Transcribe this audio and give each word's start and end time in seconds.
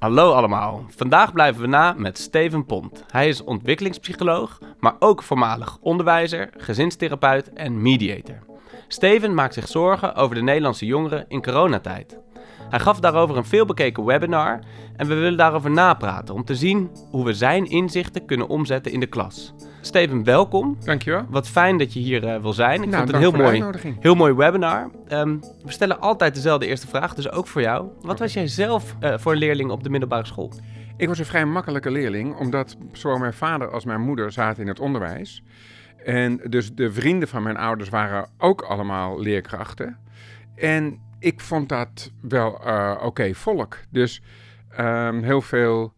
Hallo 0.00 0.32
allemaal. 0.32 0.84
Vandaag 0.96 1.32
blijven 1.32 1.60
we 1.60 1.66
na 1.66 1.94
met 1.96 2.18
Steven 2.18 2.64
Pont. 2.64 3.04
Hij 3.10 3.28
is 3.28 3.44
ontwikkelingspsycholoog, 3.44 4.58
maar 4.78 4.94
ook 4.98 5.22
voormalig 5.22 5.78
onderwijzer, 5.80 6.50
gezinstherapeut 6.56 7.52
en 7.52 7.82
mediator. 7.82 8.38
Steven 8.88 9.34
maakt 9.34 9.54
zich 9.54 9.68
zorgen 9.68 10.14
over 10.14 10.34
de 10.34 10.42
Nederlandse 10.42 10.86
jongeren 10.86 11.24
in 11.28 11.42
coronatijd. 11.42 12.18
Hij 12.70 12.78
gaf 12.78 13.00
daarover 13.00 13.36
een 13.36 13.44
veelbekeken 13.44 14.04
webinar 14.04 14.60
en 14.96 15.06
we 15.06 15.14
willen 15.14 15.36
daarover 15.36 15.70
napraten 15.70 16.34
om 16.34 16.44
te 16.44 16.54
zien 16.54 16.90
hoe 17.10 17.24
we 17.24 17.34
zijn 17.34 17.64
inzichten 17.64 18.26
kunnen 18.26 18.48
omzetten 18.48 18.92
in 18.92 19.00
de 19.00 19.06
klas. 19.06 19.54
Steven, 19.82 20.24
welkom. 20.24 20.76
Dankjewel. 20.84 21.26
Wat 21.28 21.48
fijn 21.48 21.78
dat 21.78 21.92
je 21.92 22.00
hier 22.00 22.24
uh, 22.24 22.40
wil 22.40 22.52
zijn. 22.52 22.82
Ik 22.82 22.88
nou, 22.88 22.96
vond 22.96 23.06
het 23.06 23.16
een 23.16 23.20
heel 23.20 23.60
mooi, 23.60 23.96
heel 24.00 24.14
mooi 24.14 24.32
webinar. 24.32 24.90
Um, 25.08 25.40
we 25.64 25.72
stellen 25.72 26.00
altijd 26.00 26.34
dezelfde 26.34 26.66
eerste 26.66 26.86
vraag, 26.86 27.14
dus 27.14 27.30
ook 27.30 27.46
voor 27.46 27.60
jou. 27.60 27.88
Wat 28.00 28.18
was 28.18 28.32
jij 28.32 28.46
zelf 28.46 28.96
uh, 29.00 29.18
voor 29.18 29.32
een 29.32 29.38
leerling 29.38 29.70
op 29.70 29.82
de 29.82 29.90
middelbare 29.90 30.26
school? 30.26 30.52
Ik 30.96 31.08
was 31.08 31.18
een 31.18 31.24
vrij 31.24 31.44
makkelijke 31.44 31.90
leerling, 31.90 32.36
omdat 32.36 32.76
zowel 32.92 33.18
mijn 33.18 33.32
vader 33.32 33.70
als 33.70 33.84
mijn 33.84 34.00
moeder 34.00 34.32
zaten 34.32 34.62
in 34.62 34.68
het 34.68 34.80
onderwijs. 34.80 35.42
En 36.04 36.40
dus 36.48 36.74
de 36.74 36.92
vrienden 36.92 37.28
van 37.28 37.42
mijn 37.42 37.56
ouders 37.56 37.88
waren 37.88 38.28
ook 38.38 38.62
allemaal 38.62 39.20
leerkrachten. 39.20 39.98
En 40.54 41.00
ik 41.18 41.40
vond 41.40 41.68
dat 41.68 42.10
wel 42.20 42.60
uh, 42.66 42.92
oké 42.96 43.04
okay, 43.04 43.34
volk. 43.34 43.78
Dus 43.90 44.22
um, 44.80 45.22
heel 45.22 45.40
veel 45.42 45.92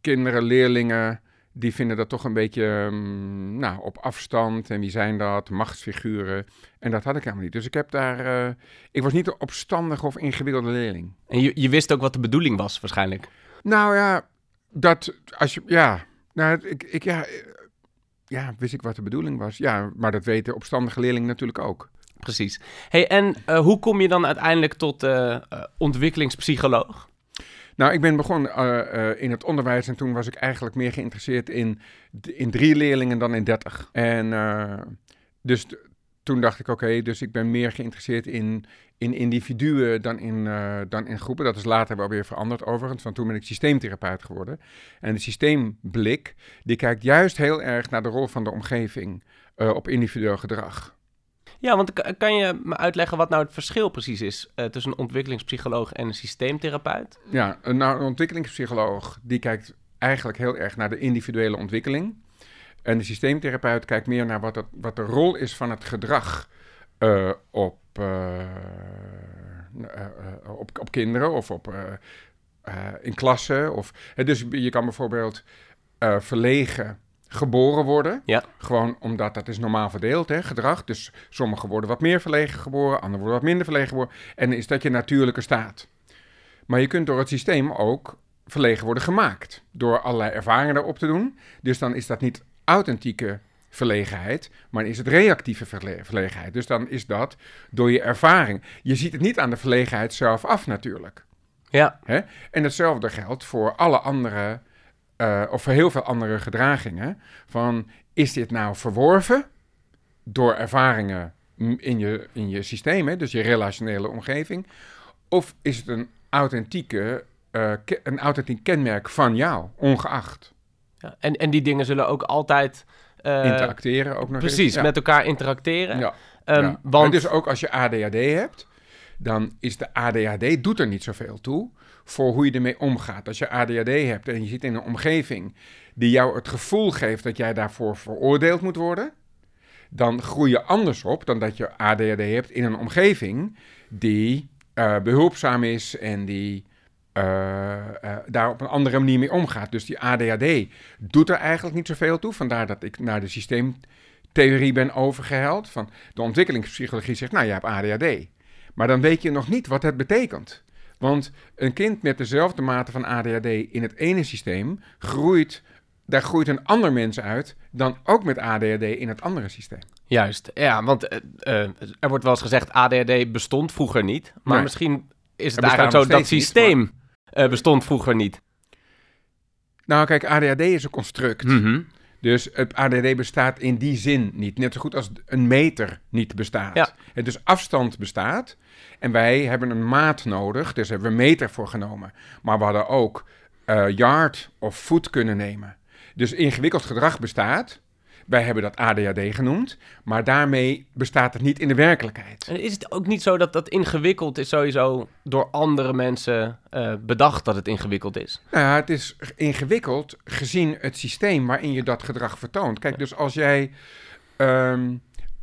kinderen, 0.00 0.42
leerlingen 0.42 1.20
die 1.52 1.74
vinden 1.74 1.96
dat 1.96 2.08
toch 2.08 2.24
een 2.24 2.32
beetje 2.32 2.64
um, 2.64 3.56
nou, 3.56 3.82
op 3.82 3.98
afstand. 3.98 4.70
En 4.70 4.80
wie 4.80 4.90
zijn 4.90 5.18
dat? 5.18 5.50
Machtsfiguren. 5.50 6.46
En 6.78 6.90
dat 6.90 7.04
had 7.04 7.16
ik 7.16 7.22
helemaal 7.22 7.44
niet. 7.44 7.52
Dus 7.52 7.66
ik 7.66 7.74
heb 7.74 7.90
daar. 7.90 8.46
Uh, 8.46 8.54
ik 8.90 9.02
was 9.02 9.12
niet 9.12 9.26
een 9.26 9.40
opstandige 9.40 10.06
of 10.06 10.18
ingewikkelde 10.18 10.70
leerling. 10.70 11.12
En 11.28 11.40
je, 11.40 11.50
je 11.54 11.68
wist 11.68 11.92
ook 11.92 12.00
wat 12.00 12.12
de 12.12 12.20
bedoeling 12.20 12.56
was, 12.56 12.80
waarschijnlijk. 12.80 13.28
Nou 13.62 13.94
ja, 13.94 14.28
dat 14.70 15.14
als 15.30 15.54
je. 15.54 15.62
Ja, 15.66 16.04
nou, 16.32 16.68
ik, 16.68 16.82
ik 16.82 17.04
ja, 17.04 17.24
ja, 18.26 18.54
wist 18.58 18.72
ik 18.72 18.82
wat 18.82 18.96
de 18.96 19.02
bedoeling 19.02 19.38
was. 19.38 19.56
Ja, 19.56 19.90
maar 19.96 20.10
dat 20.10 20.24
weten 20.24 20.54
opstandige 20.54 21.00
leerlingen 21.00 21.28
natuurlijk 21.28 21.58
ook. 21.58 21.90
Precies. 22.18 22.60
Hey, 22.88 23.08
en 23.08 23.34
uh, 23.48 23.58
hoe 23.58 23.78
kom 23.78 24.00
je 24.00 24.08
dan 24.08 24.26
uiteindelijk 24.26 24.74
tot 24.74 25.02
uh, 25.02 25.36
ontwikkelingspsycholoog? 25.78 27.10
Nou, 27.76 27.92
ik 27.92 28.00
ben 28.00 28.16
begonnen 28.16 28.50
uh, 28.58 28.94
uh, 28.94 29.22
in 29.22 29.30
het 29.30 29.44
onderwijs 29.44 29.88
en 29.88 29.96
toen 29.96 30.12
was 30.12 30.26
ik 30.26 30.34
eigenlijk 30.34 30.74
meer 30.74 30.92
geïnteresseerd 30.92 31.48
in, 31.48 31.80
in 32.22 32.50
drie 32.50 32.74
leerlingen 32.74 33.18
dan 33.18 33.34
in 33.34 33.44
dertig. 33.44 33.88
En 33.92 34.26
uh, 34.26 34.80
dus 35.42 35.66
toen 36.22 36.40
dacht 36.40 36.58
ik, 36.58 36.68
oké, 36.68 37.02
dus 37.02 37.22
ik 37.22 37.32
ben 37.32 37.50
meer 37.50 37.72
geïnteresseerd 37.72 38.26
in, 38.26 38.64
in 38.98 39.14
individuen 39.14 40.02
dan 40.02 40.18
in, 40.18 40.44
dan 40.88 41.06
in 41.06 41.18
groepen. 41.18 41.44
Dat 41.44 41.56
is 41.56 41.64
later 41.64 41.96
wel 41.96 42.08
weer 42.08 42.24
veranderd 42.24 42.64
overigens, 42.64 43.02
want 43.02 43.14
toen 43.14 43.26
ben 43.26 43.36
ik 43.36 43.42
systeemtherapeut 43.42 44.24
geworden. 44.24 44.60
En 45.00 45.14
de 45.14 45.20
systeemblik, 45.20 46.34
die 46.62 46.76
kijkt 46.76 47.02
juist 47.02 47.36
heel 47.36 47.62
erg 47.62 47.90
naar 47.90 48.02
de 48.02 48.08
rol 48.08 48.26
van 48.26 48.44
de 48.44 48.50
omgeving 48.50 49.22
op 49.56 49.88
individueel 49.88 50.36
gedrag. 50.36 50.96
Ja, 51.62 51.76
want 51.76 52.16
kan 52.18 52.34
je 52.34 52.60
me 52.62 52.76
uitleggen 52.76 53.16
wat 53.16 53.28
nou 53.28 53.42
het 53.42 53.52
verschil 53.52 53.88
precies 53.88 54.20
is 54.20 54.52
uh, 54.56 54.64
tussen 54.64 54.92
een 54.92 54.98
ontwikkelingspsycholoog 54.98 55.92
en 55.92 56.06
een 56.06 56.14
systeemtherapeut? 56.14 57.18
Ja, 57.30 57.58
nou, 57.62 58.00
een 58.00 58.06
ontwikkelingspsycholoog 58.06 59.18
die 59.22 59.38
kijkt 59.38 59.74
eigenlijk 59.98 60.38
heel 60.38 60.56
erg 60.56 60.76
naar 60.76 60.90
de 60.90 60.98
individuele 60.98 61.56
ontwikkeling. 61.56 62.14
En 62.82 62.98
de 62.98 63.04
systeemtherapeut 63.04 63.84
kijkt 63.84 64.06
meer 64.06 64.26
naar 64.26 64.40
wat, 64.40 64.64
wat 64.70 64.96
de 64.96 65.02
rol 65.02 65.36
is 65.36 65.56
van 65.56 65.70
het 65.70 65.84
gedrag 65.84 66.48
uh, 66.98 67.30
op, 67.50 67.78
uh, 68.00 68.46
op, 70.46 70.78
op 70.80 70.90
kinderen 70.90 71.32
of 71.32 71.50
op, 71.50 71.74
in 73.00 73.14
klassen. 73.14 73.74
Of, 73.74 74.14
dus 74.14 74.44
je 74.50 74.70
kan 74.70 74.84
bijvoorbeeld 74.84 75.44
verlegen 76.18 77.00
geboren 77.32 77.84
worden. 77.84 78.22
Ja. 78.24 78.44
Gewoon 78.58 78.96
omdat 79.00 79.34
dat 79.34 79.48
is 79.48 79.58
normaal 79.58 79.90
verdeeld, 79.90 80.28
hè, 80.28 80.42
gedrag. 80.42 80.84
Dus 80.84 81.12
sommigen 81.30 81.68
worden 81.68 81.90
wat 81.90 82.00
meer 82.00 82.20
verlegen 82.20 82.60
geboren, 82.60 83.00
anderen 83.00 83.18
worden 83.18 83.34
wat 83.34 83.42
minder 83.42 83.64
verlegen 83.64 83.88
geboren. 83.88 84.10
En 84.36 84.48
dan 84.50 84.58
is 84.58 84.66
dat 84.66 84.82
je 84.82 84.90
natuurlijke 84.90 85.40
staat. 85.40 85.86
Maar 86.66 86.80
je 86.80 86.86
kunt 86.86 87.06
door 87.06 87.18
het 87.18 87.28
systeem 87.28 87.72
ook 87.72 88.18
verlegen 88.46 88.84
worden 88.84 89.02
gemaakt. 89.02 89.62
Door 89.70 90.00
allerlei 90.00 90.30
ervaringen 90.30 90.74
daarop 90.74 90.98
te 90.98 91.06
doen. 91.06 91.38
Dus 91.60 91.78
dan 91.78 91.94
is 91.94 92.06
dat 92.06 92.20
niet 92.20 92.42
authentieke 92.64 93.40
verlegenheid, 93.70 94.50
maar 94.70 94.86
is 94.86 94.98
het 94.98 95.08
reactieve 95.08 95.66
verle 95.66 95.98
verlegenheid. 96.02 96.52
Dus 96.52 96.66
dan 96.66 96.88
is 96.88 97.06
dat 97.06 97.36
door 97.70 97.92
je 97.92 98.02
ervaring. 98.02 98.62
Je 98.82 98.94
ziet 98.94 99.12
het 99.12 99.20
niet 99.20 99.38
aan 99.38 99.50
de 99.50 99.56
verlegenheid 99.56 100.14
zelf 100.14 100.44
af 100.44 100.66
natuurlijk. 100.66 101.24
Ja. 101.70 101.98
Hè? 102.04 102.20
En 102.50 102.62
hetzelfde 102.62 103.10
geldt 103.10 103.44
voor 103.44 103.74
alle 103.74 103.98
andere 103.98 104.60
uh, 105.22 105.42
of 105.50 105.62
voor 105.62 105.72
heel 105.72 105.90
veel 105.90 106.02
andere 106.02 106.38
gedragingen. 106.38 107.20
Van 107.46 107.90
is 108.12 108.32
dit 108.32 108.50
nou 108.50 108.76
verworven 108.76 109.44
door 110.22 110.54
ervaringen 110.54 111.34
in 111.76 111.98
je, 111.98 112.28
in 112.32 112.48
je 112.48 112.62
systeem, 112.62 113.08
hè, 113.08 113.16
dus 113.16 113.32
je 113.32 113.40
relationele 113.40 114.08
omgeving? 114.08 114.66
Of 115.28 115.54
is 115.62 115.76
het 115.76 115.88
een 115.88 116.08
authentieke, 116.28 117.24
uh, 117.52 117.72
een 118.02 118.18
authentiek 118.18 118.64
kenmerk 118.64 119.08
van 119.08 119.36
jou, 119.36 119.66
ongeacht? 119.76 120.52
Ja, 120.98 121.16
en, 121.18 121.34
en 121.34 121.50
die 121.50 121.62
dingen 121.62 121.86
zullen 121.86 122.08
ook 122.08 122.22
altijd. 122.22 122.84
Uh, 123.22 123.44
interacteren 123.44 124.18
ook 124.18 124.28
nog 124.28 124.40
Precies, 124.40 124.58
eens. 124.58 124.74
Ja. 124.74 124.82
met 124.82 124.96
elkaar 124.96 125.24
interacteren. 125.24 125.98
Ja. 125.98 126.14
Um, 126.44 126.62
ja. 126.62 126.80
Want... 126.82 127.12
Dus 127.12 127.28
ook 127.28 127.46
als 127.46 127.60
je 127.60 127.70
ADHD 127.70 128.14
hebt, 128.14 128.66
dan 129.16 129.52
is 129.60 129.76
de 129.76 129.94
ADHD 129.94 130.64
doet 130.64 130.80
er 130.80 130.86
niet 130.86 131.02
zoveel 131.02 131.40
toe 131.40 131.70
voor 132.04 132.32
hoe 132.32 132.44
je 132.44 132.52
ermee 132.52 132.80
omgaat. 132.80 133.28
Als 133.28 133.38
je 133.38 133.50
ADHD 133.50 133.88
hebt 133.88 134.28
en 134.28 134.42
je 134.42 134.48
zit 134.48 134.64
in 134.64 134.74
een 134.74 134.82
omgeving 134.82 135.54
die 135.94 136.10
jou 136.10 136.34
het 136.34 136.48
gevoel 136.48 136.90
geeft 136.90 137.22
dat 137.22 137.36
jij 137.36 137.52
daarvoor 137.52 137.96
veroordeeld 137.96 138.60
moet 138.60 138.76
worden, 138.76 139.12
dan 139.90 140.22
groei 140.22 140.50
je 140.50 140.62
anders 140.62 141.04
op 141.04 141.26
dan 141.26 141.38
dat 141.38 141.56
je 141.56 141.76
ADHD 141.76 142.18
hebt 142.18 142.50
in 142.50 142.64
een 142.64 142.76
omgeving 142.76 143.56
die 143.88 144.48
uh, 144.74 144.98
behulpzaam 144.98 145.64
is 145.64 145.98
en 145.98 146.24
die 146.24 146.64
uh, 147.18 147.22
uh, 148.04 148.16
daar 148.26 148.50
op 148.50 148.60
een 148.60 148.66
andere 148.66 148.98
manier 148.98 149.18
mee 149.18 149.32
omgaat. 149.32 149.72
Dus 149.72 149.84
die 149.84 150.00
ADHD 150.00 150.66
doet 150.98 151.28
er 151.30 151.36
eigenlijk 151.36 151.76
niet 151.76 151.86
zoveel 151.86 152.18
toe. 152.18 152.32
Vandaar 152.32 152.66
dat 152.66 152.82
ik 152.82 152.98
naar 152.98 153.20
de 153.20 153.28
systeemtheorie 153.28 154.72
ben 154.72 154.94
overgeheld. 154.94 155.68
Van 155.68 155.90
de 156.14 156.22
ontwikkelingspsychologie 156.22 157.14
zegt, 157.14 157.32
nou, 157.32 157.46
je 157.46 157.52
hebt 157.52 157.64
ADHD. 157.64 158.26
Maar 158.74 158.86
dan 158.86 159.00
weet 159.00 159.22
je 159.22 159.30
nog 159.30 159.48
niet 159.48 159.66
wat 159.66 159.82
het 159.82 159.96
betekent. 159.96 160.62
Want 161.02 161.30
een 161.56 161.72
kind 161.72 162.02
met 162.02 162.18
dezelfde 162.18 162.62
mate 162.62 162.92
van 162.92 163.04
ADHD 163.04 163.46
in 163.46 163.82
het 163.82 163.96
ene 163.96 164.22
systeem 164.22 164.80
groeit, 164.98 165.62
daar 166.06 166.22
groeit 166.22 166.48
een 166.48 166.64
ander 166.64 166.92
mens 166.92 167.20
uit 167.20 167.56
dan 167.70 167.96
ook 168.04 168.24
met 168.24 168.38
ADHD 168.38 168.82
in 168.82 169.08
het 169.08 169.20
andere 169.20 169.48
systeem. 169.48 169.78
Juist, 170.06 170.50
ja, 170.54 170.82
want 170.84 171.12
uh, 171.12 171.18
uh, 171.42 171.68
er 172.00 172.08
wordt 172.08 172.24
wel 172.24 172.32
eens 172.32 172.42
gezegd 172.42 172.70
ADHD 172.72 173.32
bestond 173.32 173.72
vroeger 173.72 174.04
niet, 174.04 174.32
maar 174.42 174.54
Nee. 174.54 174.62
misschien 174.62 175.10
is 175.36 175.54
het 175.54 175.64
eigenlijk 175.64 175.92
zo 175.92 175.98
dat 175.98 176.10
steeds 176.10 176.30
niet, 176.30 176.42
systeem 176.42 176.90
eh, 177.24 177.48
bestond 177.48 177.84
vroeger 177.84 178.14
niet. 178.14 178.40
Nou, 179.84 180.06
kijk, 180.06 180.24
ADHD 180.24 180.60
is 180.60 180.84
een 180.84 180.90
construct. 180.90 181.44
Mhm. 181.44 181.80
Dus 182.22 182.48
het 182.52 182.74
ADD 182.74 183.16
bestaat 183.16 183.58
in 183.58 183.76
die 183.76 183.96
zin 183.96 184.30
niet. 184.34 184.58
Net 184.58 184.72
zo 184.72 184.80
goed 184.80 184.94
als 184.94 185.10
een 185.26 185.46
meter 185.46 186.00
niet 186.08 186.34
bestaat. 186.34 186.76
Ja. 186.76 186.88
Het 187.12 187.24
dus 187.24 187.44
afstand 187.44 187.98
bestaat. 187.98 188.56
En 188.98 189.12
wij 189.12 189.44
hebben 189.44 189.70
een 189.70 189.88
maat 189.88 190.24
nodig. 190.24 190.72
Dus 190.72 190.88
hebben 190.88 191.06
we 191.06 191.12
een 191.12 191.28
meter 191.28 191.50
voor 191.50 191.68
genomen. 191.68 192.12
Maar 192.42 192.58
we 192.58 192.64
hadden 192.64 192.88
ook 192.88 193.24
eh, 193.64 193.88
yard 193.88 194.50
of 194.58 194.78
foot 194.78 195.10
kunnen 195.10 195.36
nemen. 195.36 195.76
Dus 196.14 196.32
ingewikkeld 196.32 196.82
gedrag 196.82 197.18
bestaat. 197.18 197.80
Wij 198.26 198.42
hebben 198.42 198.62
dat 198.62 198.76
ADHD 198.76 199.34
genoemd. 199.34 199.78
Maar 200.04 200.24
daarmee 200.24 200.86
bestaat 200.92 201.32
het 201.34 201.42
niet 201.42 201.58
in 201.58 201.68
de 201.68 201.74
werkelijkheid. 201.74 202.48
En 202.48 202.60
is 202.60 202.72
het 202.72 202.92
ook 202.92 203.06
niet 203.06 203.22
zo 203.22 203.36
dat 203.36 203.52
dat 203.52 203.68
ingewikkeld 203.68 204.38
is 204.38 204.48
sowieso 204.48 205.08
door 205.24 205.48
andere 205.50 205.92
mensen 205.92 206.58
eh, 206.70 206.94
bedacht 207.00 207.44
dat 207.44 207.54
het 207.54 207.68
ingewikkeld 207.68 208.16
is? 208.16 208.42
Nou 208.50 208.64
ja, 208.64 208.74
het 208.74 208.90
is 208.90 209.16
ingewikkeld 209.36 210.16
gezien 210.24 210.76
het 210.80 210.96
systeem 210.96 211.46
waarin 211.46 211.72
je 211.72 211.82
dat 211.82 212.02
gedrag 212.02 212.38
vertoont. 212.38 212.78
Kijk, 212.78 212.98
dus 212.98 213.14
als 213.14 213.34
jij 213.34 213.70
ehm, 214.36 214.94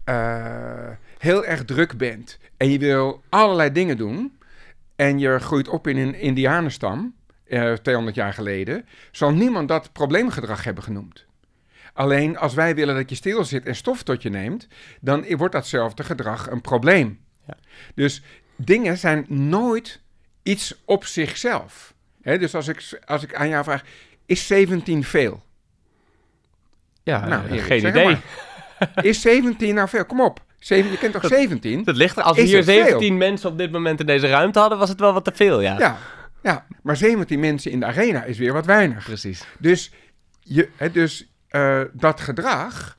eh, 0.04 0.90
heel 1.18 1.46
erg 1.46 1.66
druk 1.66 1.98
bent 1.98 2.40
en 2.58 2.72
je 2.72 2.80
wil 2.80 3.22
allerlei 3.30 3.72
dingen 3.72 3.98
doen 3.98 4.38
en 4.96 5.20
je 5.20 5.40
groeit 5.40 5.68
op 5.68 5.88
in 5.88 5.98
een 5.98 6.16
indianenstam, 6.16 7.14
eh 7.48 7.74
200 7.74 8.16
jaar 8.16 8.34
geleden, 8.34 8.86
zal 9.12 9.32
niemand 9.32 9.68
dat 9.68 9.92
probleemgedrag 9.92 10.64
hebben 10.64 10.84
genoemd. 10.84 11.26
Alleen 11.94 12.38
als 12.38 12.54
wij 12.54 12.76
willen 12.76 12.96
dat 12.96 13.10
je 13.10 13.16
stil 13.16 13.46
zit 13.46 13.66
en 13.66 13.76
stof 13.76 14.04
tot 14.04 14.22
je 14.22 14.30
neemt, 14.30 14.68
dan 15.02 15.26
wordt 15.38 15.54
datzelfde 15.54 16.04
gedrag 16.04 16.50
een 16.50 16.62
probleem. 16.62 17.20
Ja. 17.48 17.58
Dus 17.96 18.22
dingen 18.56 18.98
zijn 18.98 19.26
nooit 19.28 20.02
iets 20.44 20.82
op 20.86 21.06
zichzelf. 21.06 21.94
Dus 22.22 22.56
als 22.56 22.68
ik, 22.68 23.00
als 23.06 23.24
ik 23.24 23.36
aan 23.36 23.50
jou 23.50 23.64
vraag, 23.64 23.84
is 24.26 24.48
17 24.48 25.04
veel? 25.04 25.44
Ja, 27.04 27.28
Nou, 27.28 27.46
eh, 27.46 27.52
Erik, 27.52 27.64
geen 27.64 27.88
idee. 27.88 28.06
maar. 28.06 28.22
Is 29.06 29.22
17 29.22 29.76
nou 29.76 29.90
veel? 29.90 30.06
Kom 30.06 30.22
op. 30.22 30.44
Je 30.58 30.98
kent 31.00 31.14
toch 31.14 31.26
17? 31.26 31.84
Dat 31.84 31.96
ligt 31.96 32.18
er. 32.18 32.24
Als 32.24 32.38
we 32.38 32.44
Is 32.44 32.48
hier 32.50 32.58
het 32.58 32.66
veel? 32.66 32.84
17 32.84 33.18
mensen 33.18 33.50
op 33.50 33.58
dit 33.58 33.72
moment 33.72 34.00
in 34.00 34.06
deze 34.06 34.28
ruimte 34.28 34.60
hadden, 34.60 34.78
was 34.78 34.90
het 34.90 35.00
wel 35.00 35.14
wat 35.14 35.24
te 35.24 35.32
veel, 35.36 35.62
ja. 35.62 35.80
Ja. 35.80 35.98
Ja, 36.44 36.66
maar 36.82 36.98
17 36.98 37.40
mensen 37.40 37.72
in 37.72 37.80
de 37.80 37.86
arena 37.86 38.24
is 38.24 38.38
weer 38.38 38.54
wat 38.54 38.66
weinig. 38.66 39.06
Precies. 39.06 39.44
Dus, 39.58 39.92
je, 40.40 40.70
dus 40.92 41.29
eh, 41.50 41.82
dat 41.94 42.22
gedrag 42.22 42.98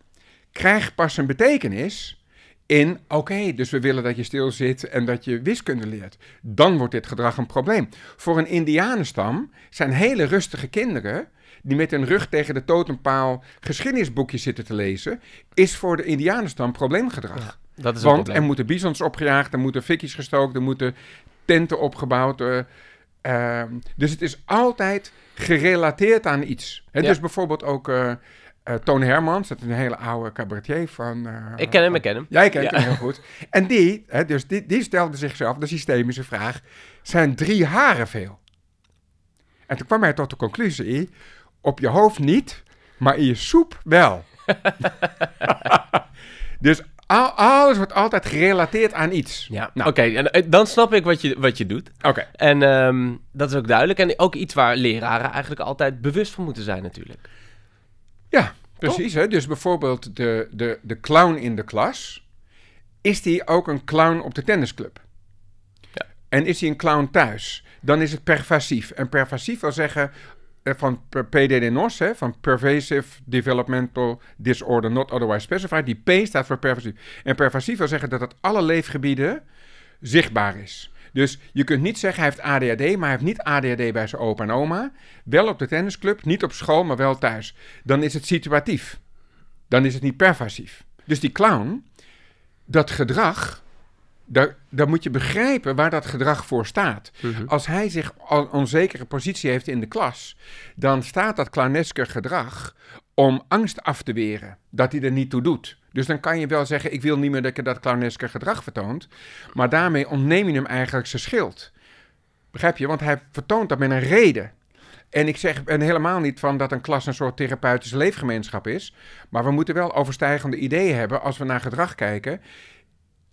krijgt 0.52 0.94
pas 0.94 1.16
een 1.16 1.26
betekenis 1.26 2.24
in, 2.66 2.98
oké, 3.08 3.52
dus 3.54 3.70
we 3.70 3.80
willen 3.80 4.02
dat 4.02 4.16
je 4.16 4.22
stil 4.22 4.50
zit 4.50 4.88
en 4.88 5.04
dat 5.04 5.24
je 5.24 5.42
wiskunde 5.42 5.86
leert. 5.86 6.16
Dan 6.40 6.76
wordt 6.76 6.92
dit 6.92 7.06
gedrag 7.06 7.36
een 7.36 7.46
probleem. 7.46 7.88
Voor 8.16 8.38
een 8.38 8.46
indianenstam 8.46 9.50
zijn 9.70 9.92
hele 9.92 10.24
rustige 10.24 10.68
kinderen 10.68 11.28
die 11.62 11.76
met 11.76 11.90
hun 11.90 12.04
rug 12.04 12.28
tegen 12.28 12.54
de 12.54 12.64
totempaal 12.64 13.44
geschiedenisboekjes 13.60 14.42
zitten 14.42 14.64
te 14.64 14.74
lezen, 14.74 15.20
is 15.54 15.76
voor 15.76 15.96
de 15.96 16.04
indianenstam 16.04 16.72
probleemgedrag. 16.72 17.58
Ja, 17.74 17.82
dat 17.82 17.96
is 17.96 18.02
Want 18.02 18.28
er 18.28 18.42
moeten 18.42 18.66
bizons 18.66 19.00
opgejaagd, 19.00 19.52
er 19.52 19.58
moeten 19.58 19.82
fikjes 19.82 20.14
gestookt, 20.14 20.54
er 20.54 20.62
moeten 20.62 20.94
tenten 21.44 21.80
opgebouwd. 21.80 22.40
Uh, 22.40 22.58
uh, 23.22 23.62
dus 23.96 24.10
het 24.10 24.22
is 24.22 24.42
altijd 24.44 25.12
gerelateerd 25.34 26.26
aan 26.26 26.42
iets. 26.42 26.84
Hè, 26.90 27.00
Ja. 27.00 27.06
Dus 27.06 27.20
bijvoorbeeld 27.20 27.64
ook 27.64 27.88
uh, 27.88 28.12
Toon 28.84 29.02
Hermans, 29.02 29.48
dat 29.48 29.58
is 29.58 29.64
een 29.64 29.72
hele 29.72 29.96
oude 29.96 30.32
cabaretier 30.32 30.88
van... 30.88 31.26
eh, 31.26 31.34
Ik 31.56 31.70
ken 31.70 31.82
hem, 31.82 31.94
ik 31.94 32.02
ken 32.02 32.14
hem. 32.14 32.26
Jij 32.28 32.48
kent 32.48 32.70
Ja. 32.70 32.78
hem 32.78 32.82
heel 32.88 32.96
goed. 32.96 33.20
En 33.50 33.66
die, 33.66 34.04
hè, 34.08 34.24
dus 34.24 34.46
die, 34.46 34.66
die 34.66 34.82
stelde 34.82 35.16
zichzelf 35.16 35.56
de 35.56 35.66
systemische 35.66 36.24
vraag: 36.24 36.60
zijn 37.02 37.34
drie 37.34 37.64
haren 37.66 38.08
veel? 38.08 38.38
En 39.66 39.76
toen 39.76 39.86
kwam 39.86 40.02
hij 40.02 40.12
tot 40.12 40.30
de 40.30 40.36
conclusie: 40.36 41.10
op 41.60 41.80
je 41.80 41.88
hoofd 41.88 42.18
niet, 42.18 42.62
maar 42.98 43.16
in 43.16 43.24
je 43.24 43.34
soep 43.34 43.80
wel. 43.84 44.24
dus 46.60 46.82
al- 47.06 47.30
alles 47.30 47.76
wordt 47.76 47.94
altijd 47.94 48.26
gerelateerd 48.26 48.92
aan 48.92 49.12
iets. 49.12 49.46
Ja, 49.50 49.70
Nou. 49.74 49.88
oké. 49.90 50.02
en 50.02 50.30
eh, 50.32 50.42
dan 50.46 50.66
snap 50.66 50.94
ik 50.94 51.04
wat 51.04 51.20
je, 51.20 51.36
wat 51.38 51.58
je 51.58 51.66
doet. 51.66 51.90
Oké. 52.02 52.26
En 52.34 52.62
ehm, 52.62 53.10
dat 53.32 53.50
is 53.50 53.56
ook 53.56 53.68
duidelijk. 53.68 53.98
En 53.98 54.18
ook 54.18 54.34
iets 54.34 54.54
waar 54.54 54.76
leraren 54.76 55.30
eigenlijk 55.30 55.60
altijd 55.60 56.00
bewust 56.00 56.32
van 56.32 56.44
moeten 56.44 56.62
zijn 56.62 56.82
natuurlijk. 56.82 57.28
Ja, 58.30 58.54
precies. 58.78 59.14
Hè? 59.14 59.28
Dus 59.28 59.46
bijvoorbeeld 59.46 60.16
de, 60.16 60.48
de, 60.50 60.78
de 60.82 61.00
clown 61.00 61.34
in 61.34 61.56
de 61.56 61.64
klas. 61.64 62.28
Is 63.00 63.22
die 63.22 63.46
ook 63.46 63.68
een 63.68 63.84
clown 63.84 64.20
op 64.20 64.34
de 64.34 64.42
tennisclub? 64.42 65.00
Ja. 65.80 66.06
En 66.28 66.46
is 66.46 66.60
hij 66.60 66.70
een 66.70 66.76
clown 66.76 67.08
thuis? 67.12 67.64
Dan 67.80 68.00
is 68.00 68.12
het 68.12 68.24
pervasief. 68.24 68.90
En 68.90 69.08
pervasief 69.08 69.60
wil 69.60 69.72
zeggen 69.72 70.10
eh, 70.62 70.74
van 70.76 71.02
PDD-NOS, 71.08 72.00
van 72.14 72.40
Pervasive 72.40 73.20
Developmental 73.24 74.20
Disorder 74.36 74.90
Not 74.90 75.10
Otherwise 75.10 75.40
Specified. 75.40 75.86
Die 75.86 76.02
P 76.04 76.26
staat 76.26 76.46
voor 76.46 76.58
pervasief. 76.58 77.20
En 77.24 77.34
pervasief 77.34 77.78
wil 77.78 77.88
zeggen 77.88 78.10
dat 78.10 78.20
het 78.20 78.34
alle 78.40 78.62
leefgebieden 78.62 79.42
zichtbaar 80.00 80.56
is. 80.56 80.92
Dus 81.12 81.38
je 81.52 81.64
kunt 81.64 81.82
niet 81.82 81.98
zeggen 81.98 82.22
hij 82.22 82.32
heeft 82.32 82.42
ADHD, 82.42 82.96
maar 82.96 83.08
hij 83.08 83.10
heeft 83.10 83.22
niet 83.22 83.40
ADHD 83.40 83.92
bij 83.92 84.06
zijn 84.06 84.22
opa 84.22 84.42
en 84.42 84.50
oma. 84.50 84.92
Wel 85.24 85.48
op 85.48 85.58
de 85.58 85.66
tennisclub, 85.66 86.24
niet 86.24 86.42
op 86.42 86.52
school, 86.52 86.84
maar 86.84 86.96
wel 86.96 87.18
thuis. 87.18 87.56
Dan 87.84 88.02
is 88.02 88.14
het 88.14 88.26
situatief. 88.26 89.00
Dan 89.68 89.84
is 89.84 89.94
het 89.94 90.02
niet 90.02 90.16
pervasief. 90.16 90.84
Dus 91.04 91.20
die 91.20 91.32
clown, 91.32 91.84
dat 92.64 92.90
gedrag, 92.90 93.62
daar, 94.24 94.56
daar 94.68 94.88
moet 94.88 95.02
je 95.02 95.10
begrijpen 95.10 95.76
waar 95.76 95.90
dat 95.90 96.06
gedrag 96.06 96.46
voor 96.46 96.66
staat. 96.66 97.10
Als 97.46 97.66
hij 97.66 97.88
zich 97.88 98.12
al 98.18 98.40
een 98.40 98.50
onzekere 98.50 99.04
positie 99.04 99.50
heeft 99.50 99.68
in 99.68 99.80
de 99.80 99.86
klas, 99.86 100.36
dan 100.76 101.02
staat 101.02 101.36
dat 101.36 101.50
clowneske 101.50 102.06
gedrag 102.06 102.76
om 103.14 103.42
angst 103.48 103.82
af 103.82 104.02
te 104.02 104.12
weren, 104.12 104.58
dat 104.70 104.92
hij 104.92 105.02
er 105.02 105.12
niet 105.12 105.30
toe 105.30 105.42
doet. 105.42 105.78
Dus 105.92 106.06
dan 106.06 106.20
kan 106.20 106.40
je 106.40 106.46
wel 106.46 106.66
zeggen, 106.66 106.92
ik 106.92 107.02
wil 107.02 107.18
niet 107.18 107.30
meer 107.30 107.42
dat 107.42 107.56
je 107.56 107.62
dat 107.62 107.80
clowneske 107.80 108.28
gedrag 108.28 108.62
vertoont, 108.62 109.08
maar 109.52 109.68
daarmee 109.68 110.08
ontneem 110.08 110.48
je 110.48 110.54
hem 110.54 110.66
eigenlijk 110.66 111.06
zijn 111.06 111.22
schild. 111.22 111.72
Begrijp 112.50 112.76
je? 112.76 112.86
Want 112.86 113.00
hij 113.00 113.22
vertoont 113.32 113.68
dat 113.68 113.78
met 113.78 113.90
een 113.90 114.00
reden. 114.00 114.52
En 115.10 115.28
ik 115.28 115.36
zeg 115.36 115.64
en 115.64 115.80
helemaal 115.80 116.20
niet 116.20 116.40
van 116.40 116.56
dat 116.56 116.72
een 116.72 116.80
klas 116.80 117.06
een 117.06 117.14
soort 117.14 117.36
therapeutische 117.36 117.96
leefgemeenschap 117.96 118.66
is. 118.66 118.94
Maar 119.28 119.44
we 119.44 119.50
moeten 119.50 119.74
wel 119.74 119.94
overstijgende 119.94 120.56
ideeën 120.56 120.96
hebben 120.96 121.22
als 121.22 121.38
we 121.38 121.44
naar 121.44 121.60
gedrag 121.60 121.94
kijken. 121.94 122.40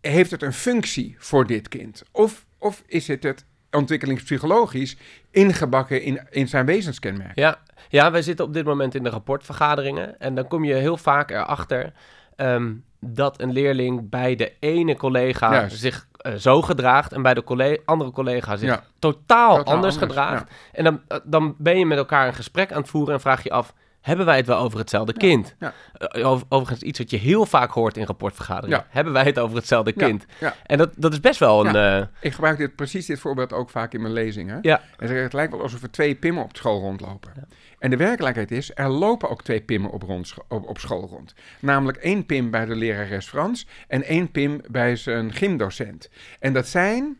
Heeft 0.02 0.32
het 0.32 0.42
een 0.42 0.54
functie 0.54 1.16
voor 1.20 1.48
dit 1.48 1.68
kind? 1.68 2.04
Of, 2.12 2.46
of 2.58 2.84
is 2.86 3.08
het 3.08 3.24
het 3.24 3.46
ontwikkelingspsychologisch 3.72 4.98
ingebakken 5.32 6.02
in, 6.02 6.28
in 6.30 6.48
zijn 6.48 6.66
wezenskenmerk? 6.66 7.36
Ja, 7.36 7.60
ja, 7.90 8.12
wij 8.12 8.22
zitten 8.22 8.46
op 8.46 8.54
dit 8.54 8.66
moment 8.66 8.96
in 8.96 9.04
de 9.04 9.10
rapportvergaderingen. 9.10 10.20
En 10.20 10.36
dan 10.36 10.48
kom 10.48 10.64
je 10.64 10.74
heel 10.74 10.98
vaak 10.98 11.32
erachter 11.32 11.94
ehm, 12.38 12.74
dat 13.00 13.42
een 13.42 13.52
leerling 13.52 14.10
bij 14.10 14.36
de 14.36 14.54
ene 14.60 14.96
collega 14.98 15.52
Juist. 15.54 15.78
zich 15.80 16.08
eh, 16.18 16.34
zo 16.34 16.62
gedraagt 16.62 17.14
en 17.14 17.22
bij 17.22 17.34
de 17.34 17.82
andere 17.86 18.12
collega 18.12 18.56
zich 18.56 18.70
Ja. 18.70 18.84
totaal, 19.00 19.56
Totaal 19.58 19.58
anders, 19.58 19.74
anders, 19.74 19.98
gedraagt. 19.98 20.52
En 20.72 20.84
dan, 20.84 21.02
eh, 21.08 21.18
dan 21.24 21.56
ben 21.58 21.80
je 21.80 21.86
met 21.86 21.98
elkaar 21.98 22.28
een 22.28 22.34
gesprek 22.34 22.72
aan 22.72 22.82
het 22.82 22.90
voeren 22.90 23.14
en 23.14 23.20
vraag 23.22 23.44
je 23.44 23.52
af, 23.52 23.74
hebben 24.08 24.26
wij 24.26 24.38
het 24.38 24.46
wel 24.48 24.58
over 24.60 24.80
hetzelfde 24.80 25.14
kind? 25.14 25.56
ja. 25.60 25.74
Eh, 25.94 26.28
over- 26.30 26.46
overigens 26.50 26.82
iets 26.84 27.00
wat 27.00 27.10
je 27.10 27.18
heel 27.18 27.46
vaak 27.46 27.72
hoort 27.72 27.98
in 27.98 28.06
rapportvergaderingen. 28.06 28.78
Ja. 28.78 28.86
Hebben 28.90 29.14
wij 29.14 29.24
het 29.24 29.40
over 29.40 29.56
hetzelfde 29.58 29.92
kind? 29.92 30.26
ja. 30.40 30.56
En 30.66 30.78
dat, 30.78 30.90
dat 30.96 31.12
is 31.14 31.20
best 31.20 31.40
wel 31.40 31.66
een... 31.68 31.76
eh, 31.76 32.08
Ik 32.22 32.34
gebruik 32.34 32.58
dit, 32.58 32.76
precies 32.76 33.06
dit 33.06 33.20
voorbeeld 33.20 33.54
ook 33.54 33.70
vaak 33.70 33.94
in 33.94 34.02
mijn 34.02 34.14
lezingen. 34.14 34.60
ja, 34.62 34.82
En 34.98 35.08
zeg, 35.08 35.22
het 35.22 35.34
lijkt 35.34 35.52
wel 35.52 35.62
alsof 35.62 35.82
er 35.84 35.92
twee 35.92 36.16
pimmen 36.16 36.44
op 36.44 36.56
school 36.56 36.80
rondlopen. 36.80 37.32
En 37.80 37.90
de 37.90 37.98
werkelijkheid 37.98 38.52
is, 38.52 38.72
er 38.74 38.90
lopen 38.90 39.30
ook 39.30 39.44
twee 39.44 39.62
pimmen 39.62 39.92
op, 39.92 40.02
rond, 40.02 40.34
op, 40.48 40.68
op 40.68 40.78
school 40.80 41.08
rond. 41.08 41.34
Namelijk 41.60 41.98
één 41.98 42.26
pim 42.26 42.52
bij 42.52 42.66
de 42.66 42.76
lerares 42.76 43.28
Frans 43.28 43.68
en 43.88 44.04
één 44.04 44.32
pim 44.32 44.62
bij 44.70 44.96
zijn 44.96 45.34
gymdocent. 45.34 46.10
En 46.40 46.54
dat 46.54 46.68
zijn 46.68 47.18